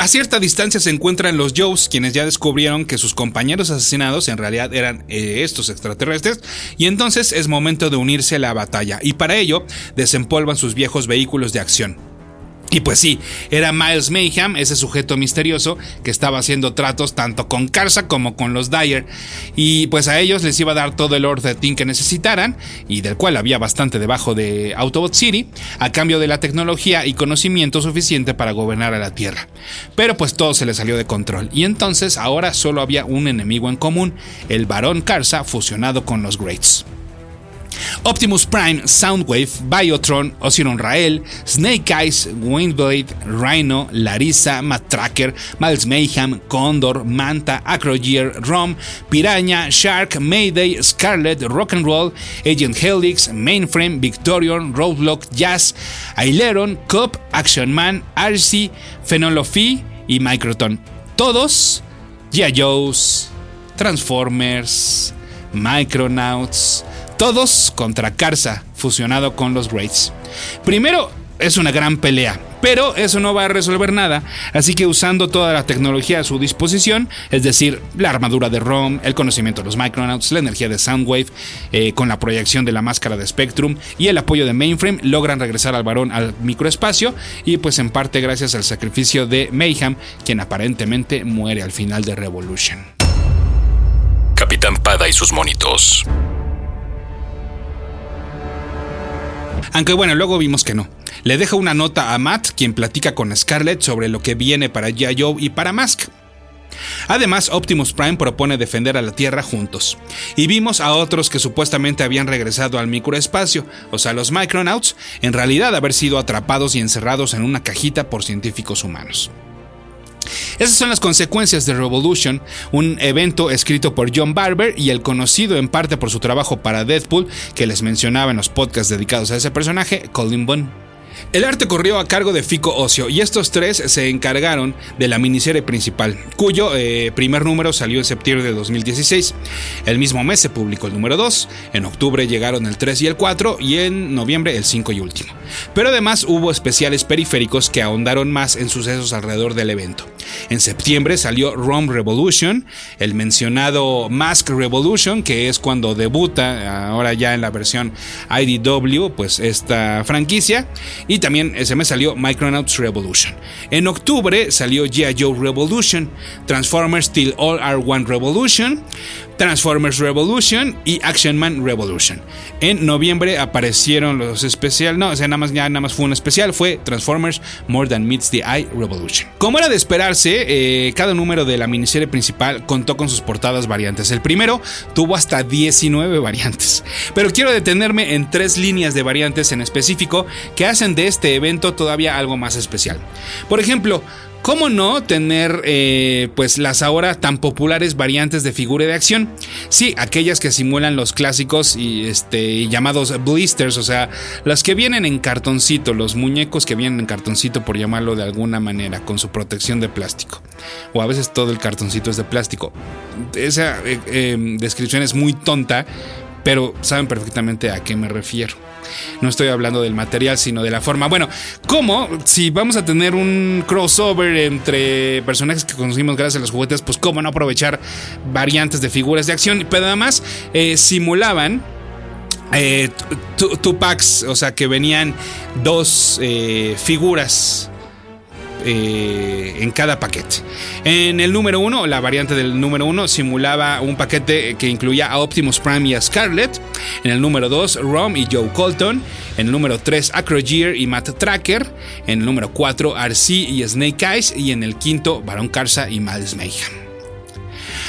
A 0.06 0.08
cierta 0.08 0.38
distancia 0.38 0.78
se 0.78 0.90
encuentran 0.90 1.36
los 1.36 1.52
Joes, 1.52 1.88
quienes 1.88 2.12
ya 2.12 2.24
descubrieron 2.24 2.84
que 2.84 2.96
sus 2.96 3.12
compañeros 3.12 3.70
asesinados 3.70 4.28
en 4.28 4.38
realidad 4.38 4.72
eran 4.72 5.04
eh, 5.08 5.42
estos 5.42 5.68
extraterrestres, 5.68 6.38
y 6.78 6.86
entonces 6.86 7.32
es 7.32 7.48
momento 7.48 7.90
de 7.90 7.96
unirse 7.96 8.36
a 8.36 8.38
la 8.38 8.52
batalla, 8.52 9.00
y 9.02 9.14
para 9.14 9.34
ello 9.34 9.66
desempolvan 9.96 10.56
sus 10.56 10.76
viejos 10.76 11.08
vehículos 11.08 11.52
de 11.52 11.58
acción. 11.58 12.15
Y 12.76 12.80
pues 12.80 12.98
sí, 12.98 13.18
era 13.50 13.72
Miles 13.72 14.10
Mayhem, 14.10 14.54
ese 14.56 14.76
sujeto 14.76 15.16
misterioso 15.16 15.78
que 16.04 16.10
estaba 16.10 16.38
haciendo 16.38 16.74
tratos 16.74 17.14
tanto 17.14 17.48
con 17.48 17.68
Karsa 17.68 18.06
como 18.06 18.36
con 18.36 18.52
los 18.52 18.70
Dyer. 18.70 19.06
Y 19.56 19.86
pues 19.86 20.08
a 20.08 20.20
ellos 20.20 20.42
les 20.42 20.60
iba 20.60 20.72
a 20.72 20.74
dar 20.74 20.94
todo 20.94 21.16
el 21.16 21.24
orden 21.24 21.74
que 21.74 21.86
necesitaran, 21.86 22.58
y 22.86 23.00
del 23.00 23.16
cual 23.16 23.38
había 23.38 23.56
bastante 23.56 23.98
debajo 23.98 24.34
de 24.34 24.74
Autobot 24.76 25.14
City, 25.14 25.48
a 25.78 25.90
cambio 25.90 26.18
de 26.18 26.26
la 26.26 26.38
tecnología 26.38 27.06
y 27.06 27.14
conocimiento 27.14 27.80
suficiente 27.80 28.34
para 28.34 28.52
gobernar 28.52 28.92
a 28.92 28.98
la 28.98 29.14
Tierra. 29.14 29.48
Pero 29.94 30.18
pues 30.18 30.34
todo 30.34 30.52
se 30.52 30.66
les 30.66 30.76
salió 30.76 30.98
de 30.98 31.06
control, 31.06 31.48
y 31.54 31.64
entonces 31.64 32.18
ahora 32.18 32.52
solo 32.52 32.82
había 32.82 33.06
un 33.06 33.26
enemigo 33.26 33.70
en 33.70 33.76
común, 33.76 34.12
el 34.50 34.66
Barón 34.66 35.00
Karsa 35.00 35.44
fusionado 35.44 36.04
con 36.04 36.22
los 36.22 36.36
Greats. 36.36 36.84
Optimus 38.06 38.44
Prime, 38.46 38.82
Soundwave, 38.86 39.50
Biotron, 39.68 40.32
Osiron 40.40 40.78
Rael, 40.78 41.24
Snake 41.44 41.90
Eyes, 41.90 42.26
Windblade, 42.26 43.12
Rhino, 43.26 43.88
Larissa, 43.90 44.62
Matracker, 44.62 45.34
Miles 45.58 45.86
Mayhem, 45.86 46.38
Condor, 46.48 47.02
Manta, 47.02 47.60
Acrogear, 47.66 48.48
Rom, 48.48 48.76
Piraña, 49.10 49.72
Shark, 49.72 50.20
Mayday, 50.20 50.80
Scarlet, 50.82 51.40
Rock'n'Roll, 51.40 52.12
Agent 52.44 52.76
Helix, 52.76 53.26
Mainframe, 53.26 53.98
Victorion, 54.00 54.72
Roadblock, 54.72 55.28
Jazz, 55.34 55.74
Aileron, 56.16 56.78
Cop, 56.86 57.16
Action 57.32 57.74
Man, 57.74 58.04
RC, 58.14 58.70
Phenolophy 59.04 59.82
y 60.06 60.20
Microton. 60.20 60.78
Todos 61.16 61.82
G.I. 62.30 62.52
Joes, 62.52 63.30
Transformers, 63.76 65.12
Micronauts, 65.52 66.84
todos 67.16 67.72
contra 67.74 68.14
Karsa, 68.14 68.64
fusionado 68.74 69.36
con 69.36 69.54
los 69.54 69.68
Greats. 69.70 70.12
Primero, 70.64 71.10
es 71.38 71.56
una 71.56 71.70
gran 71.70 71.98
pelea, 71.98 72.40
Pero 72.62 72.96
eso 72.96 73.20
no 73.20 73.34
va 73.34 73.44
a 73.44 73.48
resolver 73.48 73.92
nada, 73.92 74.22
así 74.52 74.74
que 74.74 74.86
usando 74.86 75.28
toda 75.28 75.52
la 75.52 75.66
tecnología 75.66 76.20
a 76.20 76.24
su 76.24 76.38
disposición, 76.38 77.08
es 77.30 77.42
decir, 77.42 77.80
la 77.96 78.10
armadura 78.10 78.48
de 78.48 78.58
ROM, 78.58 78.98
el 79.04 79.14
conocimiento 79.14 79.60
de 79.60 79.66
los 79.66 79.76
Micronauts, 79.76 80.32
la 80.32 80.38
energía 80.40 80.68
de 80.68 80.78
Soundwave, 80.78 81.26
eh, 81.72 81.92
con 81.92 82.08
la 82.08 82.18
proyección 82.18 82.64
de 82.64 82.72
la 82.72 82.82
máscara 82.82 83.16
de 83.16 83.26
Spectrum 83.26 83.76
y 83.98 84.08
el 84.08 84.18
apoyo 84.18 84.46
de 84.46 84.54
Mainframe, 84.54 84.98
logran 85.02 85.38
regresar 85.38 85.74
al 85.74 85.84
varón 85.84 86.10
al 86.10 86.34
microespacio 86.42 87.14
y 87.44 87.58
pues 87.58 87.78
en 87.78 87.90
parte 87.90 88.20
gracias 88.20 88.54
al 88.54 88.64
sacrificio 88.64 89.26
de 89.26 89.50
Mayhem, 89.52 89.96
quien 90.24 90.40
aparentemente 90.40 91.24
muere 91.24 91.62
al 91.62 91.72
final 91.72 92.02
de 92.04 92.16
Revolution. 92.16 92.78
Capitán 94.34 94.76
Pada 94.76 95.08
y 95.08 95.12
sus 95.12 95.32
monitos. 95.32 96.04
Aunque 99.72 99.92
bueno, 99.92 100.14
luego 100.14 100.38
vimos 100.38 100.64
que 100.64 100.74
no. 100.74 100.88
Le 101.24 101.38
deja 101.38 101.56
una 101.56 101.74
nota 101.74 102.14
a 102.14 102.18
Matt, 102.18 102.48
quien 102.56 102.74
platica 102.74 103.14
con 103.14 103.34
Scarlett 103.36 103.82
sobre 103.82 104.08
lo 104.08 104.20
que 104.20 104.34
viene 104.34 104.68
para 104.68 104.90
G.I. 104.90 105.20
Joe 105.20 105.36
y 105.38 105.50
para 105.50 105.72
Mask. 105.72 106.08
Además, 107.08 107.48
Optimus 107.52 107.92
Prime 107.92 108.16
propone 108.16 108.58
defender 108.58 108.96
a 108.96 109.02
la 109.02 109.12
Tierra 109.12 109.42
juntos. 109.42 109.98
Y 110.36 110.46
vimos 110.46 110.80
a 110.80 110.92
otros 110.92 111.30
que 111.30 111.38
supuestamente 111.38 112.04
habían 112.04 112.26
regresado 112.26 112.78
al 112.78 112.86
microespacio, 112.86 113.66
o 113.90 113.98
sea, 113.98 114.12
los 114.12 114.32
Micronauts, 114.32 114.96
en 115.22 115.32
realidad 115.32 115.74
haber 115.74 115.92
sido 115.92 116.18
atrapados 116.18 116.74
y 116.74 116.80
encerrados 116.80 117.34
en 117.34 117.42
una 117.42 117.62
cajita 117.62 118.10
por 118.10 118.24
científicos 118.24 118.84
humanos. 118.84 119.30
Esas 120.58 120.76
son 120.76 120.88
las 120.88 121.00
consecuencias 121.00 121.66
de 121.66 121.74
Revolution, 121.74 122.40
un 122.72 122.98
evento 123.00 123.50
escrito 123.50 123.94
por 123.94 124.10
John 124.14 124.34
Barber 124.34 124.74
y 124.76 124.90
el 124.90 125.02
conocido 125.02 125.56
en 125.56 125.68
parte 125.68 125.96
por 125.96 126.10
su 126.10 126.20
trabajo 126.20 126.58
para 126.58 126.84
Deadpool, 126.84 127.28
que 127.54 127.66
les 127.66 127.82
mencionaba 127.82 128.30
en 128.30 128.36
los 128.36 128.48
podcasts 128.48 128.90
dedicados 128.90 129.30
a 129.30 129.36
ese 129.36 129.50
personaje, 129.50 130.08
Colin 130.12 130.46
Bunn. 130.46 130.85
El 131.32 131.44
arte 131.44 131.66
corrió 131.66 131.98
a 131.98 132.06
cargo 132.06 132.32
de 132.32 132.42
Fico 132.42 132.74
Ocio 132.74 133.08
y 133.08 133.20
estos 133.20 133.50
tres 133.50 133.82
se 133.86 134.08
encargaron 134.08 134.74
de 134.98 135.08
la 135.08 135.18
miniserie 135.18 135.62
principal, 135.62 136.16
cuyo 136.36 136.74
eh, 136.76 137.12
primer 137.14 137.44
número 137.44 137.72
salió 137.72 137.98
en 137.98 138.04
septiembre 138.04 138.44
de 138.44 138.52
2016. 138.52 139.34
El 139.86 139.98
mismo 139.98 140.24
mes 140.24 140.40
se 140.40 140.50
publicó 140.50 140.86
el 140.86 140.94
número 140.94 141.16
2, 141.16 141.48
en 141.72 141.84
octubre 141.84 142.26
llegaron 142.26 142.66
el 142.66 142.78
3 142.78 143.02
y 143.02 143.06
el 143.06 143.16
4 143.16 143.58
y 143.60 143.76
en 143.78 144.14
noviembre 144.14 144.56
el 144.56 144.64
5 144.64 144.92
y 144.92 145.00
último. 145.00 145.32
Pero 145.74 145.88
además 145.88 146.24
hubo 146.28 146.50
especiales 146.50 147.04
periféricos 147.04 147.70
que 147.70 147.82
ahondaron 147.82 148.30
más 148.30 148.56
en 148.56 148.68
sucesos 148.68 149.12
alrededor 149.12 149.54
del 149.54 149.70
evento. 149.70 150.06
En 150.50 150.60
septiembre 150.60 151.16
salió 151.16 151.54
Rome 151.54 151.92
Revolution, 151.92 152.66
el 152.98 153.14
mencionado 153.14 154.08
Mask 154.08 154.50
Revolution, 154.50 155.22
que 155.22 155.48
es 155.48 155.58
cuando 155.58 155.94
debuta 155.94 156.88
ahora 156.88 157.12
ya 157.12 157.34
en 157.34 157.40
la 157.40 157.50
versión 157.50 157.92
IDW, 158.30 159.10
pues 159.10 159.38
esta 159.38 160.02
franquicia. 160.04 160.66
Y 161.08 161.15
también 161.18 161.52
ese 161.56 161.74
mes 161.74 161.88
salió 161.88 162.16
Micronauts 162.16 162.78
Revolution. 162.78 163.34
En 163.70 163.86
octubre 163.86 164.50
salió 164.50 164.84
G.I. 164.86 165.16
Joe 165.18 165.38
Revolution, 165.38 166.10
Transformers 166.46 167.06
Still 167.06 167.34
All 167.36 167.58
Are 167.60 167.76
One 167.76 168.04
Revolution, 168.06 168.82
Transformers 169.36 169.98
Revolution 169.98 170.76
y 170.84 171.00
Action 171.02 171.36
Man 171.36 171.64
Revolution. 171.64 172.20
En 172.60 172.86
noviembre 172.86 173.38
aparecieron 173.38 174.18
los 174.18 174.44
especiales, 174.44 174.98
no, 174.98 175.10
o 175.10 175.16
sea, 175.16 175.28
nada 175.28 175.38
más, 175.38 175.52
ya 175.52 175.68
nada 175.68 175.80
más 175.80 175.94
fue 175.94 176.06
un 176.06 176.12
especial, 176.12 176.52
fue 176.52 176.80
Transformers 176.82 177.40
More 177.68 177.88
Than 177.88 178.06
Meets 178.06 178.30
the 178.30 178.38
Eye 178.38 178.66
Revolution. 178.74 179.28
Como 179.38 179.58
era 179.58 179.68
de 179.68 179.76
esperarse, 179.76 180.44
eh, 180.48 180.92
cada 180.94 181.14
número 181.14 181.44
de 181.44 181.58
la 181.58 181.66
miniserie 181.66 182.08
principal 182.08 182.64
contó 182.66 182.96
con 182.96 183.08
sus 183.08 183.20
portadas 183.20 183.66
variantes. 183.66 184.10
El 184.10 184.22
primero 184.22 184.60
tuvo 184.94 185.14
hasta 185.14 185.42
19 185.42 186.18
variantes, 186.18 186.82
pero 187.14 187.30
quiero 187.30 187.52
detenerme 187.52 188.14
en 188.14 188.30
tres 188.30 188.56
líneas 188.56 188.94
de 188.94 189.02
variantes 189.02 189.52
en 189.52 189.60
específico 189.60 190.26
que 190.54 190.66
hacen 190.66 190.94
de 190.96 191.06
este 191.06 191.36
evento 191.36 191.74
todavía 191.74 192.18
algo 192.18 192.36
más 192.36 192.56
especial. 192.56 192.98
Por 193.48 193.60
ejemplo, 193.60 194.02
¿Cómo 194.46 194.68
no 194.68 195.02
tener 195.02 195.62
eh, 195.64 196.28
pues 196.36 196.56
las 196.56 196.80
ahora 196.80 197.16
tan 197.16 197.38
populares 197.38 197.96
variantes 197.96 198.44
de 198.44 198.52
figura 198.52 198.86
de 198.86 198.94
acción? 198.94 199.28
Sí, 199.70 199.92
aquellas 199.98 200.38
que 200.38 200.52
simulan 200.52 200.94
los 200.94 201.12
clásicos 201.12 201.74
y 201.74 202.06
este 202.06 202.68
llamados 202.68 203.12
blisters, 203.24 203.76
o 203.76 203.82
sea, 203.82 204.08
las 204.44 204.62
que 204.62 204.76
vienen 204.76 205.04
en 205.04 205.18
cartoncito, 205.18 205.94
los 205.94 206.14
muñecos 206.14 206.64
que 206.64 206.76
vienen 206.76 207.00
en 207.00 207.06
cartoncito 207.06 207.64
por 207.64 207.76
llamarlo 207.76 208.14
de 208.14 208.22
alguna 208.22 208.60
manera, 208.60 209.00
con 209.00 209.18
su 209.18 209.30
protección 209.30 209.80
de 209.80 209.88
plástico. 209.88 210.40
O 210.92 211.02
a 211.02 211.08
veces 211.08 211.32
todo 211.32 211.50
el 211.50 211.58
cartoncito 211.58 212.08
es 212.10 212.16
de 212.16 212.22
plástico. 212.22 212.72
Esa 213.34 213.80
eh, 213.84 213.98
em, 214.06 214.58
descripción 214.58 215.02
es 215.02 215.12
muy 215.12 215.32
tonta, 215.32 215.86
pero 216.44 216.72
saben 216.82 217.08
perfectamente 217.08 217.72
a 217.72 217.82
qué 217.82 217.96
me 217.96 218.06
refiero. 218.06 218.65
No 219.20 219.28
estoy 219.28 219.48
hablando 219.48 219.82
del 219.82 219.94
material, 219.94 220.38
sino 220.38 220.62
de 220.62 220.70
la 220.70 220.80
forma. 220.80 221.08
Bueno, 221.08 221.28
¿cómo? 221.66 222.08
Si 222.24 222.50
vamos 222.50 222.76
a 222.76 222.84
tener 222.84 223.14
un 223.14 223.64
crossover 223.66 224.36
entre 224.36 225.22
personajes 225.22 225.64
que 225.64 225.74
conocimos 225.74 226.16
gracias 226.16 226.36
a 226.36 226.40
los 226.40 226.50
juguetes, 226.50 226.82
pues 226.82 226.98
cómo 226.98 227.22
no 227.22 227.28
aprovechar 227.28 227.80
variantes 228.32 228.80
de 228.80 228.90
figuras 228.90 229.26
de 229.26 229.32
acción. 229.32 229.66
Pero 229.70 229.86
además 229.86 230.22
eh, 230.52 230.76
simulaban 230.76 231.62
eh, 232.52 232.90
two, 233.36 233.78
packs, 233.78 234.22
o 234.22 234.36
sea 234.36 234.54
que 234.54 234.66
venían 234.66 235.14
dos 235.62 236.18
eh, 236.22 236.76
figuras 236.82 237.70
eh, 238.66 239.58
en 239.60 239.70
cada 239.70 240.00
paquete. 240.00 240.36
En 240.84 241.20
el 241.20 241.32
número 241.32 241.60
1, 241.60 241.86
la 241.86 242.00
variante 242.00 242.34
del 242.34 242.58
número 242.60 242.84
1 242.86 243.08
simulaba 243.08 243.80
un 243.80 243.96
paquete 243.96 244.56
que 244.58 244.68
incluía 244.68 245.06
a 245.06 245.18
Optimus 245.18 245.60
Prime 245.60 245.88
y 245.88 245.94
a 245.94 246.00
Scarlet. 246.00 246.60
En 247.04 247.12
el 247.12 247.20
número 247.20 247.48
2, 247.48 247.76
Rom 247.76 248.16
y 248.16 248.26
Joe 248.30 248.48
Colton. 248.52 249.02
En 249.36 249.46
el 249.46 249.52
número 249.52 249.78
3, 249.78 250.10
Acrogear 250.14 250.74
y 250.74 250.86
Matt 250.86 251.16
Tracker. 251.16 251.66
En 252.06 252.20
el 252.20 252.26
número 252.26 252.52
4, 252.52 252.96
RC 252.96 253.32
y 253.34 253.62
Snake 253.66 254.04
Eyes. 254.04 254.34
Y 254.36 254.50
en 254.50 254.62
el 254.62 254.76
quinto, 254.76 255.22
Baron 255.22 255.48
Karsa 255.48 255.88
y 255.88 256.00
Miles 256.00 256.36
Mayhem. 256.36 256.85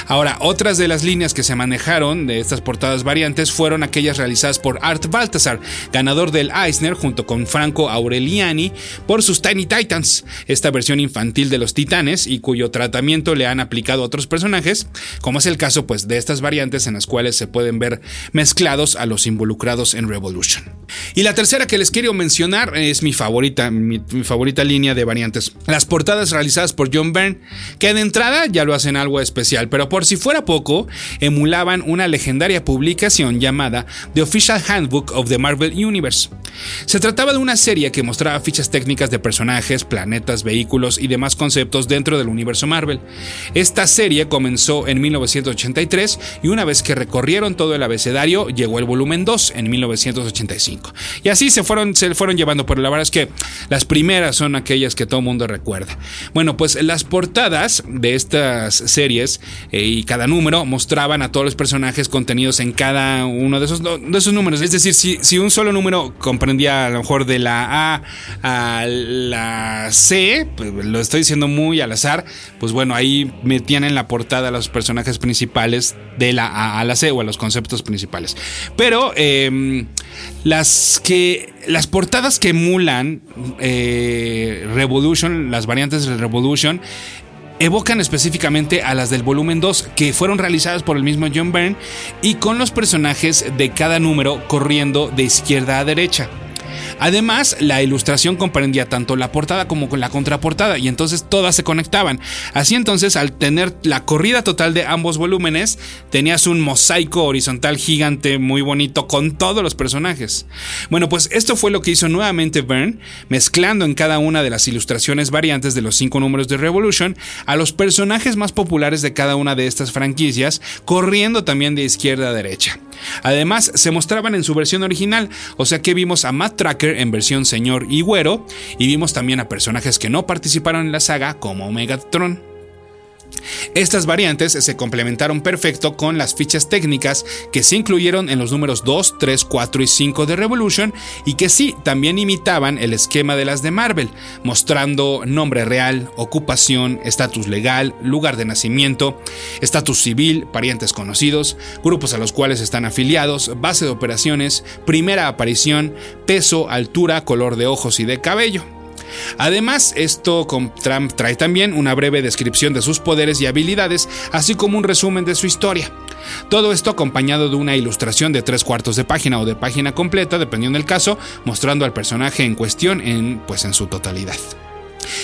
Ahora, 0.07 0.37
otras 0.39 0.77
de 0.77 0.87
las 0.87 1.03
líneas 1.03 1.33
que 1.33 1.43
se 1.43 1.55
manejaron 1.55 2.27
de 2.27 2.39
estas 2.39 2.61
portadas 2.61 3.03
variantes 3.03 3.51
fueron 3.51 3.83
aquellas 3.83 4.17
realizadas 4.17 4.59
por 4.59 4.79
Art 4.81 5.07
Baltasar, 5.09 5.59
ganador 5.91 6.31
del 6.31 6.51
Eisner 6.51 6.93
junto 6.93 7.25
con 7.25 7.45
Franco 7.45 7.89
Aureliani 7.89 8.71
por 9.05 9.21
sus 9.21 9.41
Tiny 9.41 9.65
Titans, 9.65 10.25
esta 10.47 10.71
versión 10.71 10.99
infantil 10.99 11.49
de 11.49 11.57
los 11.57 11.73
Titanes 11.73 12.25
y 12.27 12.39
cuyo 12.39 12.71
tratamiento 12.71 13.35
le 13.35 13.47
han 13.47 13.59
aplicado 13.59 14.03
otros 14.03 14.27
personajes, 14.27 14.87
como 15.21 15.39
es 15.39 15.45
el 15.45 15.57
caso 15.57 15.85
pues 15.85 16.07
de 16.07 16.17
estas 16.17 16.41
variantes 16.41 16.87
en 16.87 16.93
las 16.93 17.05
cuales 17.05 17.35
se 17.35 17.47
pueden 17.47 17.79
ver 17.79 18.01
mezclados 18.31 18.95
a 18.95 19.05
los 19.05 19.27
involucrados 19.27 19.93
en 19.93 20.07
Revolution. 20.07 20.63
Y 21.15 21.23
la 21.23 21.35
tercera 21.35 21.67
que 21.67 21.77
les 21.77 21.91
quiero 21.91 22.13
mencionar 22.13 22.77
es 22.77 23.03
mi 23.03 23.13
favorita, 23.13 23.71
mi, 23.71 23.99
favorita 24.23 24.63
línea 24.63 24.95
de 24.95 25.03
variantes, 25.03 25.53
las 25.65 25.85
portadas 25.85 26.31
realizadas 26.31 26.73
por 26.73 26.89
John 26.93 27.13
Byrne, 27.13 27.39
que 27.79 27.93
de 27.93 28.01
entrada 28.01 28.45
ya 28.45 28.65
lo 28.65 28.73
hacen 28.73 28.95
algo 28.95 29.19
especial, 29.19 29.69
pero 29.69 29.89
por 29.89 29.96
si 30.05 30.17
fuera 30.17 30.45
poco, 30.45 30.87
emulaban 31.19 31.83
una 31.85 32.07
legendaria 32.07 32.63
publicación 32.63 33.39
llamada 33.39 33.85
The 34.13 34.21
Official 34.21 34.61
Handbook 34.67 35.11
of 35.13 35.29
the 35.29 35.37
Marvel 35.37 35.73
Universe. 35.73 36.29
Se 36.85 36.99
trataba 36.99 37.31
de 37.31 37.37
una 37.37 37.55
serie 37.55 37.91
que 37.91 38.03
mostraba 38.03 38.39
fichas 38.39 38.69
técnicas 38.69 39.11
de 39.11 39.19
personajes, 39.19 39.83
planetas, 39.83 40.43
vehículos 40.43 40.97
y 40.97 41.07
demás 41.07 41.35
conceptos 41.35 41.87
dentro 41.87 42.17
del 42.17 42.27
universo 42.27 42.67
Marvel. 42.67 42.99
Esta 43.53 43.87
serie 43.87 44.27
comenzó 44.27 44.87
en 44.87 45.01
1983 45.01 46.19
y 46.43 46.47
una 46.47 46.65
vez 46.65 46.83
que 46.83 46.95
recorrieron 46.95 47.55
todo 47.55 47.75
el 47.75 47.83
abecedario, 47.83 48.49
llegó 48.49 48.79
el 48.79 48.85
volumen 48.85 49.25
2 49.25 49.53
en 49.55 49.69
1985. 49.69 50.93
Y 51.23 51.29
así 51.29 51.49
se 51.49 51.63
fueron, 51.63 51.95
se 51.95 52.13
fueron 52.15 52.37
llevando, 52.37 52.65
pero 52.65 52.81
la 52.81 52.89
verdad 52.89 53.03
es 53.03 53.11
que 53.11 53.29
las 53.69 53.85
primeras 53.85 54.35
son 54.35 54.55
aquellas 54.55 54.95
que 54.95 55.05
todo 55.05 55.21
mundo 55.21 55.47
recuerda. 55.47 55.97
Bueno, 56.33 56.57
pues 56.57 56.81
las 56.81 57.03
portadas 57.03 57.83
de 57.87 58.15
estas 58.15 58.75
series 58.75 59.41
eh, 59.71 59.83
y 59.87 60.03
cada 60.03 60.27
número 60.27 60.65
mostraban 60.65 61.21
a 61.21 61.31
todos 61.31 61.45
los 61.45 61.55
personajes 61.55 62.09
contenidos 62.09 62.59
en 62.59 62.73
cada 62.73 63.25
uno 63.25 63.59
de 63.59 63.65
esos, 63.65 63.81
de 63.81 64.17
esos 64.17 64.33
números. 64.33 64.61
Es 64.61 64.71
decir, 64.71 64.93
si, 64.93 65.17
si 65.21 65.37
un 65.37 65.49
solo 65.49 65.71
número 65.71 66.13
comprendía 66.17 66.87
a 66.87 66.89
lo 66.89 66.99
mejor 66.99 67.25
de 67.25 67.39
la 67.39 67.95
A 67.95 68.03
a 68.43 68.85
la 68.85 69.87
C, 69.91 70.47
pues 70.55 70.73
lo 70.73 70.99
estoy 70.99 71.21
diciendo 71.21 71.47
muy 71.47 71.79
al 71.81 71.91
azar, 71.91 72.25
pues 72.59 72.71
bueno, 72.71 72.95
ahí 72.95 73.31
metían 73.43 73.83
en 73.83 73.95
la 73.95 74.07
portada 74.07 74.49
a 74.49 74.51
los 74.51 74.69
personajes 74.69 75.19
principales 75.19 75.95
de 76.17 76.33
la 76.33 76.47
A 76.47 76.79
a 76.79 76.83
la 76.83 76.95
C 76.95 77.11
o 77.11 77.21
a 77.21 77.23
los 77.23 77.37
conceptos 77.37 77.81
principales. 77.81 78.35
Pero 78.75 79.13
em, 79.15 79.87
las 80.43 81.01
que 81.03 81.53
las 81.67 81.87
portadas 81.87 82.39
que 82.39 82.49
emulan 82.49 83.21
eh, 83.59 84.67
Revolution, 84.73 85.51
las 85.51 85.65
variantes 85.65 86.05
de 86.05 86.17
Revolution, 86.17 86.81
evocan 87.59 87.99
específicamente 88.01 88.83
a 88.83 88.93
las 88.93 89.09
del 89.09 89.23
volumen 89.23 89.59
2, 89.59 89.89
que 89.95 90.13
fueron 90.13 90.37
realizadas 90.37 90.83
por 90.83 90.97
el 90.97 91.03
mismo 91.03 91.27
John 91.33 91.51
Byrne 91.51 91.75
y 92.21 92.35
con 92.35 92.57
los 92.57 92.71
personajes 92.71 93.45
de 93.57 93.71
cada 93.71 93.99
número 93.99 94.47
corriendo 94.47 95.11
de 95.15 95.23
izquierda 95.23 95.79
a 95.79 95.85
derecha. 95.85 96.29
Además, 96.99 97.57
la 97.59 97.81
ilustración 97.81 98.35
comprendía 98.35 98.89
tanto 98.89 99.15
la 99.15 99.31
portada 99.31 99.67
como 99.67 99.87
la 99.95 100.09
contraportada 100.09 100.77
y 100.77 100.87
entonces 100.87 101.25
todas 101.29 101.55
se 101.55 101.63
conectaban. 101.63 102.19
Así 102.53 102.75
entonces, 102.75 103.15
al 103.15 103.31
tener 103.31 103.75
la 103.83 104.05
corrida 104.05 104.43
total 104.43 104.73
de 104.73 104.85
ambos 104.85 105.17
volúmenes, 105.17 105.79
tenías 106.09 106.47
un 106.47 106.61
mosaico 106.61 107.23
horizontal 107.23 107.77
gigante 107.77 108.39
muy 108.39 108.61
bonito 108.61 109.07
con 109.07 109.37
todos 109.37 109.63
los 109.63 109.75
personajes. 109.75 110.45
Bueno, 110.89 111.09
pues 111.09 111.29
esto 111.31 111.55
fue 111.55 111.71
lo 111.71 111.81
que 111.81 111.91
hizo 111.91 112.09
nuevamente 112.09 112.61
Byrne, 112.61 112.99
mezclando 113.29 113.85
en 113.85 113.93
cada 113.93 114.19
una 114.19 114.43
de 114.43 114.49
las 114.49 114.67
ilustraciones 114.67 115.31
variantes 115.31 115.75
de 115.75 115.81
los 115.81 115.95
cinco 115.95 116.19
números 116.19 116.47
de 116.47 116.57
Revolution 116.57 117.17
a 117.45 117.55
los 117.55 117.73
personajes 117.73 118.35
más 118.35 118.51
populares 118.51 119.01
de 119.01 119.13
cada 119.13 119.35
una 119.35 119.55
de 119.55 119.67
estas 119.67 119.91
franquicias, 119.91 120.61
corriendo 120.85 121.43
también 121.43 121.75
de 121.75 121.83
izquierda 121.83 122.29
a 122.29 122.33
derecha. 122.33 122.79
Además, 123.23 123.71
se 123.75 123.91
mostraban 123.91 124.35
en 124.35 124.43
su 124.43 124.53
versión 124.53 124.83
original, 124.83 125.29
o 125.57 125.65
sea 125.65 125.81
que 125.81 125.93
vimos 125.93 126.25
a 126.25 126.31
Matt 126.31 126.57
Tracker 126.57 126.86
en 126.95 127.11
versión 127.11 127.45
señor 127.45 127.87
y 127.89 128.01
güero, 128.01 128.45
y 128.77 128.87
vimos 128.87 129.13
también 129.13 129.39
a 129.39 129.49
personajes 129.49 129.99
que 129.99 130.09
no 130.09 130.25
participaron 130.25 130.85
en 130.85 130.91
la 130.91 130.99
saga, 130.99 131.35
como 131.35 131.71
Megatron. 131.71 132.46
Estas 133.75 134.05
variantes 134.05 134.53
se 134.53 134.75
complementaron 134.75 135.41
perfecto 135.41 135.95
con 135.95 136.17
las 136.17 136.35
fichas 136.35 136.69
técnicas 136.69 137.25
que 137.51 137.63
se 137.63 137.75
incluyeron 137.75 138.29
en 138.29 138.39
los 138.39 138.51
números 138.51 138.83
2, 138.83 139.15
3, 139.19 139.45
4 139.45 139.83
y 139.83 139.87
5 139.87 140.25
de 140.25 140.35
Revolution 140.35 140.93
y 141.25 141.35
que 141.35 141.49
sí 141.49 141.75
también 141.83 142.19
imitaban 142.19 142.77
el 142.77 142.93
esquema 142.93 143.35
de 143.35 143.45
las 143.45 143.61
de 143.61 143.71
Marvel, 143.71 144.09
mostrando 144.43 145.23
nombre 145.25 145.65
real, 145.65 146.09
ocupación, 146.15 146.99
estatus 147.03 147.47
legal, 147.47 147.93
lugar 148.01 148.37
de 148.37 148.45
nacimiento, 148.45 149.21
estatus 149.61 149.99
civil, 149.99 150.47
parientes 150.51 150.93
conocidos, 150.93 151.57
grupos 151.83 152.13
a 152.13 152.17
los 152.17 152.31
cuales 152.31 152.61
están 152.61 152.85
afiliados, 152.85 153.51
base 153.59 153.85
de 153.85 153.91
operaciones, 153.91 154.63
primera 154.85 155.27
aparición, 155.27 155.93
peso, 156.25 156.69
altura, 156.69 157.25
color 157.25 157.55
de 157.55 157.67
ojos 157.67 157.99
y 157.99 158.05
de 158.05 158.21
cabello. 158.21 158.76
Además, 159.37 159.93
esto 159.95 160.47
trae 161.15 161.35
también 161.35 161.73
una 161.73 161.93
breve 161.93 162.21
descripción 162.21 162.73
de 162.73 162.81
sus 162.81 162.99
poderes 162.99 163.41
y 163.41 163.45
habilidades, 163.45 164.09
así 164.31 164.55
como 164.55 164.77
un 164.77 164.83
resumen 164.83 165.25
de 165.25 165.35
su 165.35 165.47
historia. 165.47 165.91
Todo 166.49 166.73
esto 166.73 166.89
acompañado 166.89 167.49
de 167.49 167.55
una 167.55 167.75
ilustración 167.75 168.33
de 168.33 168.41
tres 168.41 168.63
cuartos 168.63 168.95
de 168.95 169.03
página 169.03 169.39
o 169.39 169.45
de 169.45 169.55
página 169.55 169.93
completa, 169.93 170.37
dependiendo 170.37 170.77
del 170.77 170.85
caso, 170.85 171.17
mostrando 171.45 171.85
al 171.85 171.93
personaje 171.93 172.43
en 172.43 172.55
cuestión 172.55 173.01
en, 173.01 173.41
pues, 173.47 173.65
en 173.65 173.73
su 173.73 173.87
totalidad. 173.87 174.37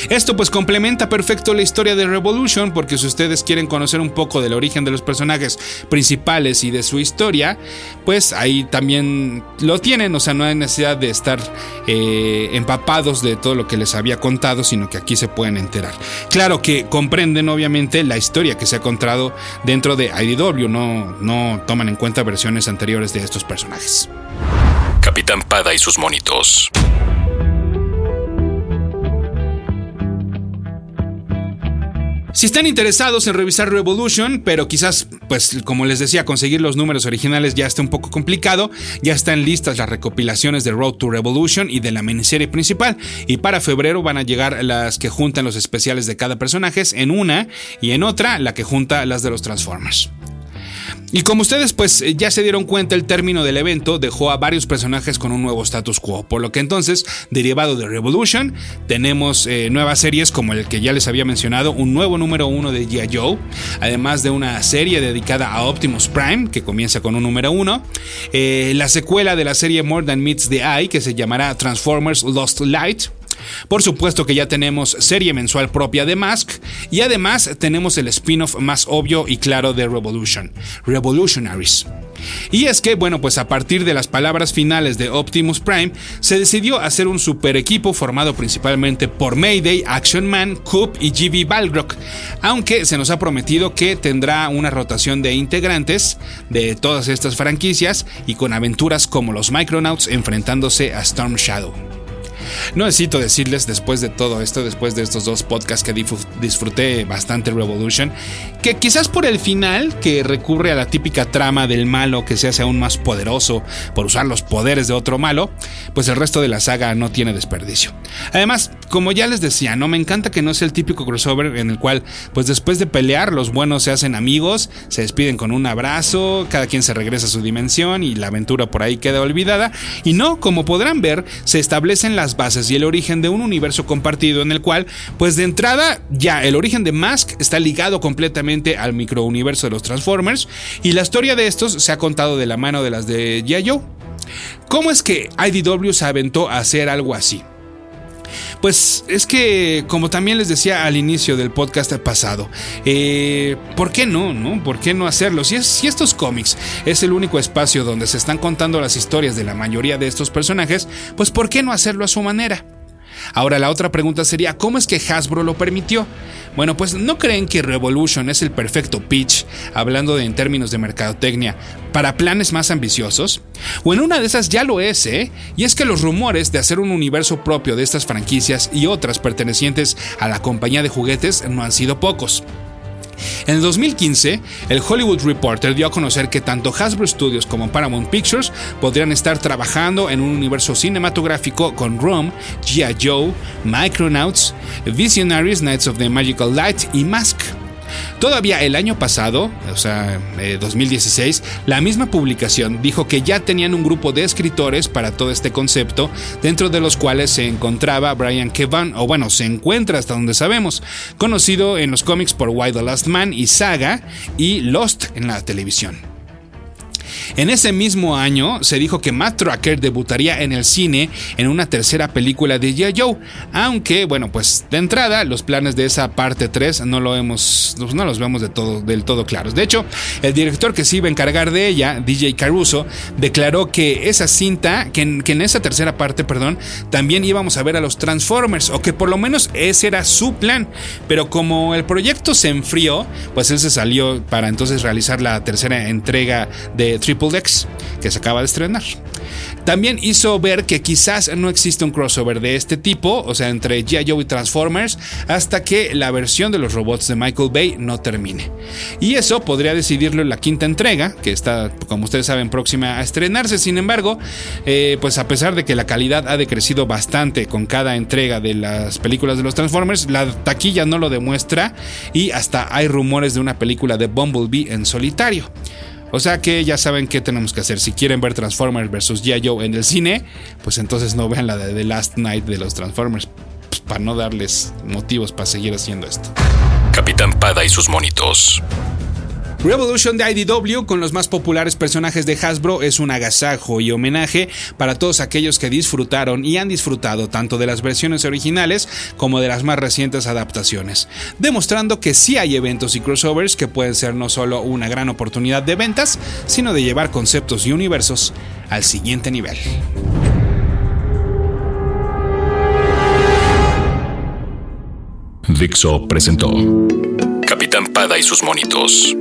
Esto 0.09 0.35
pues 0.35 0.49
complementa 0.49 1.09
perfecto 1.09 1.53
la 1.53 1.61
historia 1.61 1.95
de 1.95 2.05
Revolution 2.05 2.71
porque 2.71 2.97
si 2.97 3.07
ustedes 3.07 3.43
quieren 3.43 3.67
conocer 3.67 3.99
un 3.99 4.09
poco 4.09 4.41
del 4.41 4.53
origen 4.53 4.85
de 4.85 4.91
los 4.91 5.01
personajes 5.01 5.57
principales 5.89 6.63
y 6.63 6.71
de 6.71 6.83
su 6.83 6.99
historia, 6.99 7.57
pues 8.05 8.33
ahí 8.33 8.63
también 8.65 9.43
lo 9.59 9.79
tienen, 9.79 10.13
o 10.15 10.19
sea, 10.19 10.33
no 10.33 10.43
hay 10.43 10.55
necesidad 10.55 10.97
de 10.97 11.09
estar 11.09 11.39
eh, 11.87 12.49
empapados 12.53 13.21
de 13.21 13.35
todo 13.35 13.55
lo 13.55 13.67
que 13.67 13.77
les 13.77 13.95
había 13.95 14.19
contado, 14.19 14.63
sino 14.63 14.89
que 14.89 14.97
aquí 14.97 15.15
se 15.15 15.27
pueden 15.27 15.57
enterar. 15.57 15.93
Claro 16.29 16.61
que 16.61 16.85
comprenden 16.85 17.49
obviamente 17.49 18.03
la 18.03 18.17
historia 18.17 18.57
que 18.57 18.65
se 18.65 18.75
ha 18.75 18.79
contado 18.79 19.35
dentro 19.63 19.95
de 19.95 20.05
IDW, 20.07 20.67
no, 20.67 21.15
no 21.19 21.61
toman 21.65 21.89
en 21.89 21.95
cuenta 21.95 22.23
versiones 22.23 22.67
anteriores 22.67 23.13
de 23.13 23.19
estos 23.19 23.43
personajes. 23.43 24.09
Capitán 25.01 25.41
Pada 25.41 25.73
y 25.73 25.77
sus 25.77 25.97
monitos. 25.97 26.71
Si 32.33 32.47
están 32.47 32.65
interesados 32.65 33.27
en 33.27 33.35
revisar 33.35 33.71
Revolution, 33.71 34.41
pero 34.43 34.67
quizás, 34.67 35.07
pues 35.29 35.59
como 35.63 35.85
les 35.85 35.99
decía, 35.99 36.25
conseguir 36.25 36.61
los 36.61 36.75
números 36.75 37.05
originales 37.05 37.53
ya 37.53 37.67
está 37.67 37.83
un 37.83 37.89
poco 37.89 38.09
complicado, 38.09 38.71
ya 39.03 39.13
están 39.13 39.45
listas 39.45 39.77
las 39.77 39.87
recopilaciones 39.87 40.63
de 40.63 40.71
Road 40.71 40.93
to 40.93 41.11
Revolution 41.11 41.69
y 41.69 41.79
de 41.79 41.91
la 41.91 42.01
miniserie 42.01 42.47
principal, 42.47 42.97
y 43.27 43.37
para 43.37 43.61
febrero 43.61 44.01
van 44.01 44.17
a 44.17 44.23
llegar 44.23 44.63
las 44.63 44.97
que 44.97 45.09
juntan 45.09 45.45
los 45.45 45.55
especiales 45.55 46.07
de 46.07 46.17
cada 46.17 46.39
personaje 46.39 46.81
en 46.93 47.11
una 47.11 47.47
y 47.81 47.91
en 47.91 48.01
otra 48.01 48.39
la 48.39 48.55
que 48.55 48.63
junta 48.63 49.05
las 49.05 49.21
de 49.21 49.29
los 49.29 49.43
Transformers. 49.43 50.09
Y 51.13 51.21
como 51.21 51.43
ustedes 51.43 51.73
pues 51.73 52.01
eh, 52.01 52.15
ya 52.15 52.31
se 52.31 52.41
dieron 52.41 52.63
cuenta, 52.63 52.95
el 52.95 53.05
término 53.05 53.43
del 53.43 53.57
evento 53.57 53.99
dejó 53.99 54.31
a 54.31 54.37
varios 54.37 54.65
personajes 54.65 55.19
con 55.19 55.31
un 55.31 55.43
nuevo 55.43 55.61
status 55.61 55.99
quo, 55.99 56.23
por 56.23 56.41
lo 56.41 56.51
que 56.51 56.59
entonces, 56.59 57.05
derivado 57.29 57.75
de 57.75 57.87
Revolution, 57.87 58.55
tenemos 58.87 59.45
eh, 59.45 59.69
nuevas 59.69 59.99
series 59.99 60.31
como 60.31 60.53
el 60.53 60.67
que 60.67 60.81
ya 60.81 60.91
les 60.91 61.07
había 61.07 61.23
mencionado, 61.23 61.71
un 61.71 61.93
nuevo 61.93 62.17
número 62.17 62.47
uno 62.47 62.71
de 62.71 62.87
G.I. 62.87 63.15
Joe, 63.15 63.37
además 63.79 64.23
de 64.23 64.31
una 64.31 64.63
serie 64.63 65.01
dedicada 65.01 65.53
a 65.53 65.61
Optimus 65.65 66.07
Prime, 66.07 66.49
que 66.49 66.63
comienza 66.63 66.99
con 66.99 67.13
un 67.13 67.21
número 67.21 67.51
uno, 67.51 67.83
eh, 68.31 68.71
la 68.75 68.89
secuela 68.89 69.35
de 69.35 69.43
la 69.43 69.53
serie 69.53 69.83
More 69.83 70.07
Than 70.07 70.19
Meets 70.19 70.49
the 70.49 70.63
Eye, 70.63 70.89
que 70.89 70.99
se 70.99 71.13
llamará 71.13 71.55
Transformers 71.55 72.23
Lost 72.23 72.61
Light, 72.61 73.03
por 73.67 73.81
supuesto 73.81 74.25
que 74.25 74.35
ya 74.35 74.47
tenemos 74.47 74.95
serie 74.99 75.33
mensual 75.33 75.69
propia 75.69 76.05
de 76.05 76.15
Mask 76.15 76.51
y 76.91 77.01
además 77.01 77.51
tenemos 77.59 77.97
el 77.97 78.07
spin-off 78.07 78.59
más 78.59 78.85
obvio 78.89 79.25
y 79.27 79.37
claro 79.37 79.73
de 79.73 79.87
Revolution, 79.87 80.51
Revolutionaries. 80.85 81.85
Y 82.51 82.65
es 82.65 82.81
que, 82.81 82.95
bueno, 82.95 83.21
pues 83.21 83.37
a 83.37 83.47
partir 83.47 83.83
de 83.85 83.93
las 83.93 84.07
palabras 84.07 84.53
finales 84.53 84.97
de 84.97 85.09
Optimus 85.09 85.59
Prime, 85.59 85.91
se 86.19 86.39
decidió 86.39 86.79
hacer 86.79 87.07
un 87.07 87.19
super 87.19 87.57
equipo 87.57 87.93
formado 87.93 88.33
principalmente 88.35 89.07
por 89.07 89.35
Mayday, 89.35 89.83
Action 89.85 90.27
Man, 90.27 90.55
Coop 90.55 90.97
y 90.99 91.11
GB 91.11 91.47
Balrog, 91.47 91.87
aunque 92.41 92.85
se 92.85 92.97
nos 92.97 93.09
ha 93.09 93.19
prometido 93.19 93.75
que 93.75 93.95
tendrá 93.95 94.47
una 94.49 94.69
rotación 94.69 95.21
de 95.21 95.33
integrantes 95.33 96.17
de 96.49 96.75
todas 96.75 97.07
estas 97.07 97.35
franquicias 97.35 98.05
y 98.27 98.35
con 98.35 98.53
aventuras 98.53 99.07
como 99.07 99.33
los 99.33 99.51
Micronauts 99.51 100.07
enfrentándose 100.07 100.93
a 100.93 101.01
Storm 101.01 101.35
Shadow. 101.35 102.02
No 102.75 102.85
necesito 102.85 103.19
decirles 103.19 103.67
después 103.67 104.01
de 104.01 104.09
todo 104.09 104.41
esto, 104.41 104.63
después 104.63 104.95
de 104.95 105.03
estos 105.03 105.25
dos 105.25 105.43
podcasts 105.43 105.83
que 105.83 105.93
disfruté 106.41 107.05
bastante 107.05 107.51
Revolution, 107.51 108.11
que 108.61 108.75
quizás 108.75 109.07
por 109.07 109.25
el 109.25 109.39
final, 109.39 109.99
que 109.99 110.23
recurre 110.23 110.71
a 110.71 110.75
la 110.75 110.87
típica 110.87 111.25
trama 111.25 111.67
del 111.67 111.85
malo 111.85 112.25
que 112.25 112.37
se 112.37 112.47
hace 112.47 112.61
aún 112.61 112.79
más 112.79 112.97
poderoso 112.97 113.63
por 113.95 114.05
usar 114.05 114.25
los 114.25 114.41
poderes 114.41 114.87
de 114.87 114.93
otro 114.93 115.17
malo, 115.17 115.51
pues 115.93 116.07
el 116.07 116.15
resto 116.15 116.41
de 116.41 116.47
la 116.47 116.59
saga 116.59 116.95
no 116.95 117.11
tiene 117.11 117.33
desperdicio. 117.33 117.91
Además, 118.31 118.71
como 118.89 119.11
ya 119.11 119.27
les 119.27 119.41
decía, 119.41 119.75
no 119.75 119.87
me 119.87 119.97
encanta 119.97 120.31
que 120.31 120.41
no 120.41 120.53
sea 120.53 120.65
el 120.65 120.73
típico 120.73 121.05
crossover 121.05 121.57
en 121.57 121.69
el 121.69 121.79
cual, 121.79 122.03
pues 122.33 122.47
después 122.47 122.79
de 122.79 122.85
pelear, 122.85 123.33
los 123.33 123.51
buenos 123.51 123.83
se 123.83 123.91
hacen 123.91 124.15
amigos, 124.15 124.69
se 124.87 125.01
despiden 125.01 125.37
con 125.37 125.51
un 125.51 125.65
abrazo, 125.65 126.47
cada 126.49 126.67
quien 126.67 126.83
se 126.83 126.93
regresa 126.93 127.25
a 127.25 127.29
su 127.29 127.41
dimensión 127.41 128.03
y 128.03 128.15
la 128.15 128.27
aventura 128.27 128.69
por 128.69 128.83
ahí 128.83 128.97
queda 128.97 129.21
olvidada. 129.21 129.71
Y 130.03 130.13
no, 130.13 130.39
como 130.39 130.65
podrán 130.65 131.01
ver, 131.01 131.25
se 131.43 131.59
establecen 131.59 132.15
las 132.15 132.32
bases 132.35 132.69
y 132.71 132.75
el 132.75 132.83
origen 132.83 133.21
de 133.21 133.29
un 133.29 133.41
universo 133.41 133.85
compartido 133.85 134.41
en 134.41 134.51
el 134.51 134.61
cual, 134.61 134.87
pues 135.17 135.35
de 135.35 135.43
entrada, 135.43 136.01
ya 136.09 136.43
el 136.43 136.55
origen 136.55 136.83
de 136.83 136.91
Mask 136.91 137.39
está 137.39 137.59
ligado 137.59 137.99
completamente 137.99 138.77
al 138.77 138.93
microuniverso 138.93 139.67
de 139.67 139.71
los 139.71 139.83
Transformers 139.83 140.47
y 140.81 140.93
la 140.93 141.01
historia 141.01 141.35
de 141.35 141.47
estos 141.47 141.73
se 141.73 141.91
ha 141.91 141.97
contado 141.97 142.37
de 142.37 142.45
la 142.45 142.57
mano 142.57 142.83
de 142.83 142.89
las 142.89 143.07
de 143.07 143.43
G.I. 143.45 143.81
¿Cómo 144.69 144.91
es 144.91 145.03
que 145.03 145.29
IDW 145.37 145.91
se 145.91 146.05
aventó 146.05 146.49
a 146.49 146.57
hacer 146.57 146.89
algo 146.89 147.13
así? 147.13 147.43
Pues 148.63 149.03
es 149.09 149.27
que, 149.27 149.83
como 149.89 150.09
también 150.09 150.37
les 150.37 150.47
decía 150.47 150.85
al 150.85 150.95
inicio 150.95 151.35
del 151.35 151.51
podcast 151.51 151.91
pasado, 151.97 152.47
eh, 152.85 153.57
¿por 153.75 153.91
qué 153.91 154.05
no? 154.05 154.33
no? 154.33 154.63
¿Por 154.63 154.79
qué 154.79 154.93
no 154.93 155.05
hacerlo? 155.05 155.43
Si, 155.43 155.61
si 155.63 155.87
estos 155.87 156.13
cómics 156.13 156.57
es 156.85 157.03
el 157.03 157.11
único 157.11 157.39
espacio 157.39 157.83
donde 157.83 158.07
se 158.07 158.15
están 158.15 158.37
contando 158.37 158.79
las 158.79 158.95
historias 158.95 159.35
de 159.35 159.43
la 159.43 159.53
mayoría 159.53 159.97
de 159.97 160.07
estos 160.07 160.29
personajes, 160.29 160.87
pues 161.17 161.29
¿por 161.29 161.49
qué 161.49 161.61
no 161.61 161.73
hacerlo 161.73 162.05
a 162.05 162.07
su 162.07 162.21
manera? 162.21 162.63
Ahora 163.33 163.59
la 163.59 163.69
otra 163.69 163.91
pregunta 163.91 164.25
sería, 164.25 164.57
¿cómo 164.57 164.77
es 164.77 164.87
que 164.87 164.97
Hasbro 164.97 165.43
lo 165.43 165.57
permitió? 165.57 166.05
Bueno, 166.55 166.77
pues 166.77 166.93
¿no 166.93 167.17
creen 167.17 167.47
que 167.47 167.61
Revolution 167.61 168.29
es 168.29 168.41
el 168.41 168.51
perfecto 168.51 169.01
pitch, 169.01 169.45
hablando 169.73 170.15
de, 170.15 170.25
en 170.25 170.35
términos 170.35 170.71
de 170.71 170.77
mercadotecnia, 170.77 171.55
para 171.91 172.15
planes 172.15 172.53
más 172.53 172.69
ambiciosos? 172.71 173.41
O 173.83 173.93
en 173.93 174.01
una 174.01 174.19
de 174.19 174.25
esas 174.25 174.49
ya 174.49 174.63
lo 174.63 174.79
es, 174.79 175.05
¿eh? 175.05 175.31
Y 175.55 175.63
es 175.63 175.75
que 175.75 175.85
los 175.85 176.01
rumores 176.01 176.51
de 176.51 176.59
hacer 176.59 176.79
un 176.79 176.91
universo 176.91 177.43
propio 177.43 177.75
de 177.75 177.83
estas 177.83 178.05
franquicias 178.05 178.69
y 178.73 178.85
otras 178.85 179.19
pertenecientes 179.19 179.97
a 180.19 180.27
la 180.27 180.41
compañía 180.41 180.83
de 180.83 180.89
juguetes 180.89 181.47
no 181.47 181.63
han 181.63 181.71
sido 181.71 181.99
pocos. 181.99 182.43
En 183.47 183.55
el 183.55 183.61
2015, 183.61 184.41
el 184.69 184.81
Hollywood 184.87 185.21
Reporter 185.23 185.75
dio 185.75 185.87
a 185.87 185.91
conocer 185.91 186.29
que 186.29 186.41
tanto 186.41 186.73
Hasbro 186.73 187.05
Studios 187.07 187.45
como 187.45 187.71
Paramount 187.71 188.09
Pictures 188.09 188.51
podrían 188.79 189.11
estar 189.11 189.37
trabajando 189.37 190.09
en 190.09 190.21
un 190.21 190.29
universo 190.29 190.75
cinematográfico 190.75 191.75
con 191.75 191.99
Rome, 191.99 192.31
G.I. 192.65 192.95
Joe, 193.01 193.33
Micronauts, 193.63 194.53
Visionaries, 194.85 195.59
Knights 195.59 195.87
of 195.87 195.97
the 195.97 196.09
Magical 196.09 196.55
Light 196.55 196.83
y 196.93 197.03
Mask. 197.03 197.62
Todavía 198.19 198.61
el 198.63 198.75
año 198.75 198.97
pasado, 198.97 199.51
o 199.71 199.77
sea, 199.77 200.19
2016, 200.59 201.39
eh, 201.39 201.43
la 201.65 201.81
misma 201.81 202.07
publicación 202.07 202.81
dijo 202.81 203.07
que 203.07 203.21
ya 203.21 203.39
tenían 203.39 203.73
un 203.73 203.83
grupo 203.83 204.11
de 204.11 204.23
escritores 204.23 204.87
para 204.87 205.11
todo 205.11 205.31
este 205.31 205.51
concepto, 205.51 206.09
dentro 206.41 206.69
de 206.69 206.79
los 206.79 206.97
cuales 206.97 207.31
se 207.31 207.47
encontraba 207.47 208.13
Brian 208.13 208.51
Kevan, 208.51 208.93
o 208.95 209.07
bueno, 209.07 209.29
se 209.29 209.45
encuentra 209.45 209.99
hasta 209.99 210.13
donde 210.13 210.33
sabemos, 210.33 210.83
conocido 211.17 211.77
en 211.77 211.91
los 211.91 212.03
cómics 212.03 212.33
por 212.33 212.49
Why 212.49 212.71
the 212.71 212.81
Last 212.81 213.07
Man 213.07 213.33
y 213.33 213.47
Saga, 213.47 214.01
y 214.37 214.61
Lost 214.61 215.05
en 215.15 215.27
la 215.27 215.41
televisión. 215.41 216.12
En 217.37 217.49
ese 217.49 217.71
mismo 217.71 218.17
año 218.17 218.63
se 218.63 218.79
dijo 218.79 218.99
que 218.99 219.11
Matt 219.11 219.37
Tracker 219.37 219.79
debutaría 219.79 220.41
en 220.41 220.51
el 220.51 220.65
cine 220.65 221.09
en 221.37 221.47
una 221.47 221.65
tercera 221.67 222.07
película 222.07 222.59
de 222.59 222.75
G.I. 222.75 222.93
Joe, 222.95 223.17
aunque 223.51 224.05
bueno, 224.05 224.31
pues 224.31 224.65
de 224.69 224.77
entrada 224.77 225.23
los 225.23 225.43
planes 225.43 225.75
de 225.75 225.85
esa 225.85 226.11
parte 226.11 226.47
3 226.47 226.85
no 226.85 226.99
lo 226.99 227.15
hemos 227.15 227.75
no 227.93 228.05
los 228.05 228.19
vemos 228.19 228.41
de 228.41 228.49
todo, 228.49 228.81
del 228.81 229.03
todo 229.03 229.25
claros. 229.25 229.55
De 229.55 229.63
hecho, 229.63 229.85
el 230.21 230.33
director 230.33 230.73
que 230.73 230.85
se 230.85 230.97
iba 230.97 231.07
a 231.07 231.11
encargar 231.11 231.51
de 231.51 231.67
ella, 231.67 231.99
DJ 231.99 232.35
Caruso, 232.35 232.85
declaró 233.17 233.71
que 233.71 234.09
esa 234.09 234.27
cinta, 234.27 234.89
que 234.91 235.01
en, 235.01 235.21
que 235.21 235.33
en 235.33 235.41
esa 235.41 235.61
tercera 235.61 235.97
parte, 235.97 236.23
perdón, 236.23 236.57
también 236.89 237.23
íbamos 237.23 237.57
a 237.57 237.63
ver 237.63 237.77
a 237.77 237.81
los 237.81 237.97
Transformers, 237.97 238.69
o 238.69 238.81
que 238.81 238.93
por 238.93 239.09
lo 239.09 239.17
menos 239.17 239.49
ese 239.53 239.87
era 239.87 240.03
su 240.03 240.35
plan, 240.35 240.67
pero 241.07 241.29
como 241.29 241.75
el 241.75 241.83
proyecto 241.85 242.33
se 242.33 242.49
enfrió, 242.49 243.05
pues 243.33 243.51
él 243.51 243.59
se 243.59 243.69
salió 243.69 244.23
para 244.29 244.47
entonces 244.47 244.81
realizar 244.81 245.21
la 245.21 245.43
tercera 245.43 245.89
entrega 245.89 246.47
de 246.75 246.99
Triple 247.29 247.69
que 248.01 248.11
se 248.11 248.19
acaba 248.19 248.41
de 248.41 248.45
estrenar. 248.45 248.83
También 249.65 249.97
hizo 250.01 250.37
ver 250.39 250.65
que 250.65 250.81
quizás 250.81 251.31
no 251.37 251.49
existe 251.49 251.85
un 251.85 251.91
crossover 251.91 252.41
de 252.41 252.57
este 252.57 252.75
tipo, 252.75 253.23
o 253.25 253.33
sea, 253.33 253.47
entre 253.47 253.83
G.I. 253.85 254.11
Joe 254.11 254.21
y 254.21 254.25
Transformers, 254.25 254.99
hasta 255.29 255.63
que 255.63 255.95
la 255.95 256.11
versión 256.11 256.51
de 256.51 256.57
los 256.57 256.73
robots 256.73 257.07
de 257.07 257.15
Michael 257.15 257.49
Bay 257.51 257.75
no 257.79 257.97
termine. 257.99 258.51
Y 258.99 259.15
eso 259.15 259.39
podría 259.39 259.73
decidirlo 259.73 260.21
en 260.21 260.27
la 260.27 260.37
quinta 260.37 260.65
entrega, 260.65 261.15
que 261.15 261.31
está, 261.31 261.71
como 261.87 262.03
ustedes 262.03 262.25
saben, 262.25 262.49
próxima 262.49 262.97
a 262.97 263.01
estrenarse. 263.01 263.57
Sin 263.57 263.77
embargo, 263.77 264.19
eh, 264.65 264.97
pues 264.99 265.17
a 265.17 265.29
pesar 265.29 265.55
de 265.55 265.63
que 265.63 265.75
la 265.75 265.85
calidad 265.85 266.27
ha 266.27 266.35
decrecido 266.35 266.85
bastante 266.85 267.45
con 267.45 267.65
cada 267.65 267.95
entrega 267.95 268.41
de 268.41 268.55
las 268.55 268.99
películas 268.99 269.37
de 269.37 269.43
los 269.43 269.55
Transformers, 269.55 270.09
la 270.09 270.29
taquilla 270.43 270.85
no 270.85 270.97
lo 270.97 271.09
demuestra 271.09 271.73
y 272.11 272.31
hasta 272.31 272.67
hay 272.75 272.89
rumores 272.89 273.33
de 273.33 273.39
una 273.39 273.57
película 273.57 273.97
de 273.97 274.07
Bumblebee 274.07 274.73
en 274.73 274.85
solitario. 274.85 275.49
O 276.15 276.19
sea 276.19 276.39
que 276.39 276.63
ya 276.63 276.77
saben 276.77 277.07
qué 277.07 277.21
tenemos 277.21 277.53
que 277.53 277.61
hacer. 277.61 277.79
Si 277.79 277.91
quieren 277.91 278.21
ver 278.21 278.35
Transformers 278.35 278.91
vs. 278.91 279.23
G.I. 279.23 279.41
Joe 279.43 279.65
en 279.65 279.73
el 279.73 279.83
cine, 279.83 280.23
pues 280.63 280.77
entonces 280.77 281.15
no 281.15 281.27
vean 281.27 281.47
la 281.47 281.57
de 281.57 281.73
The 281.73 281.83
Last 281.85 282.17
Night 282.17 282.45
de 282.45 282.59
los 282.59 282.75
Transformers. 282.75 283.27
Pues, 283.67 283.81
para 283.81 283.99
no 283.99 284.15
darles 284.15 284.73
motivos 284.85 285.31
para 285.31 285.47
seguir 285.47 285.73
haciendo 285.73 286.05
esto. 286.05 286.29
Capitán 286.91 287.33
Pada 287.33 287.65
y 287.65 287.69
sus 287.69 287.89
monitos. 287.89 288.61
Revolution 289.63 290.17
de 290.17 290.29
IDW 290.29 290.85
con 290.85 290.99
los 290.99 291.13
más 291.13 291.29
populares 291.29 291.77
personajes 291.77 292.25
de 292.25 292.33
Hasbro 292.33 292.81
es 292.81 292.99
un 292.99 293.11
agasajo 293.11 293.79
y 293.79 293.91
homenaje 293.91 294.49
para 294.75 294.99
todos 294.99 295.21
aquellos 295.21 295.57
que 295.57 295.69
disfrutaron 295.69 296.43
y 296.43 296.57
han 296.57 296.67
disfrutado 296.67 297.29
tanto 297.29 297.57
de 297.57 297.65
las 297.65 297.81
versiones 297.81 298.25
originales 298.25 298.89
como 299.15 299.39
de 299.39 299.47
las 299.47 299.63
más 299.63 299.79
recientes 299.79 300.27
adaptaciones, 300.27 301.07
demostrando 301.39 302.01
que 302.01 302.13
sí 302.13 302.37
hay 302.37 302.57
eventos 302.57 302.97
y 302.97 302.99
crossovers 302.99 303.55
que 303.55 303.69
pueden 303.69 303.95
ser 303.95 304.15
no 304.15 304.27
solo 304.27 304.59
una 304.59 304.89
gran 304.89 305.07
oportunidad 305.07 305.63
de 305.63 305.75
ventas, 305.75 306.19
sino 306.45 306.73
de 306.73 306.83
llevar 306.83 307.09
conceptos 307.09 307.65
y 307.65 307.71
universos 307.71 308.33
al 308.69 308.83
siguiente 308.83 309.31
nivel. 309.31 309.57
Dixo 315.47 316.05
presentó 316.09 316.51
Capitán 317.47 317.87
Pada 317.93 318.17
y 318.17 318.23
sus 318.23 318.43
monitos. 318.43 319.15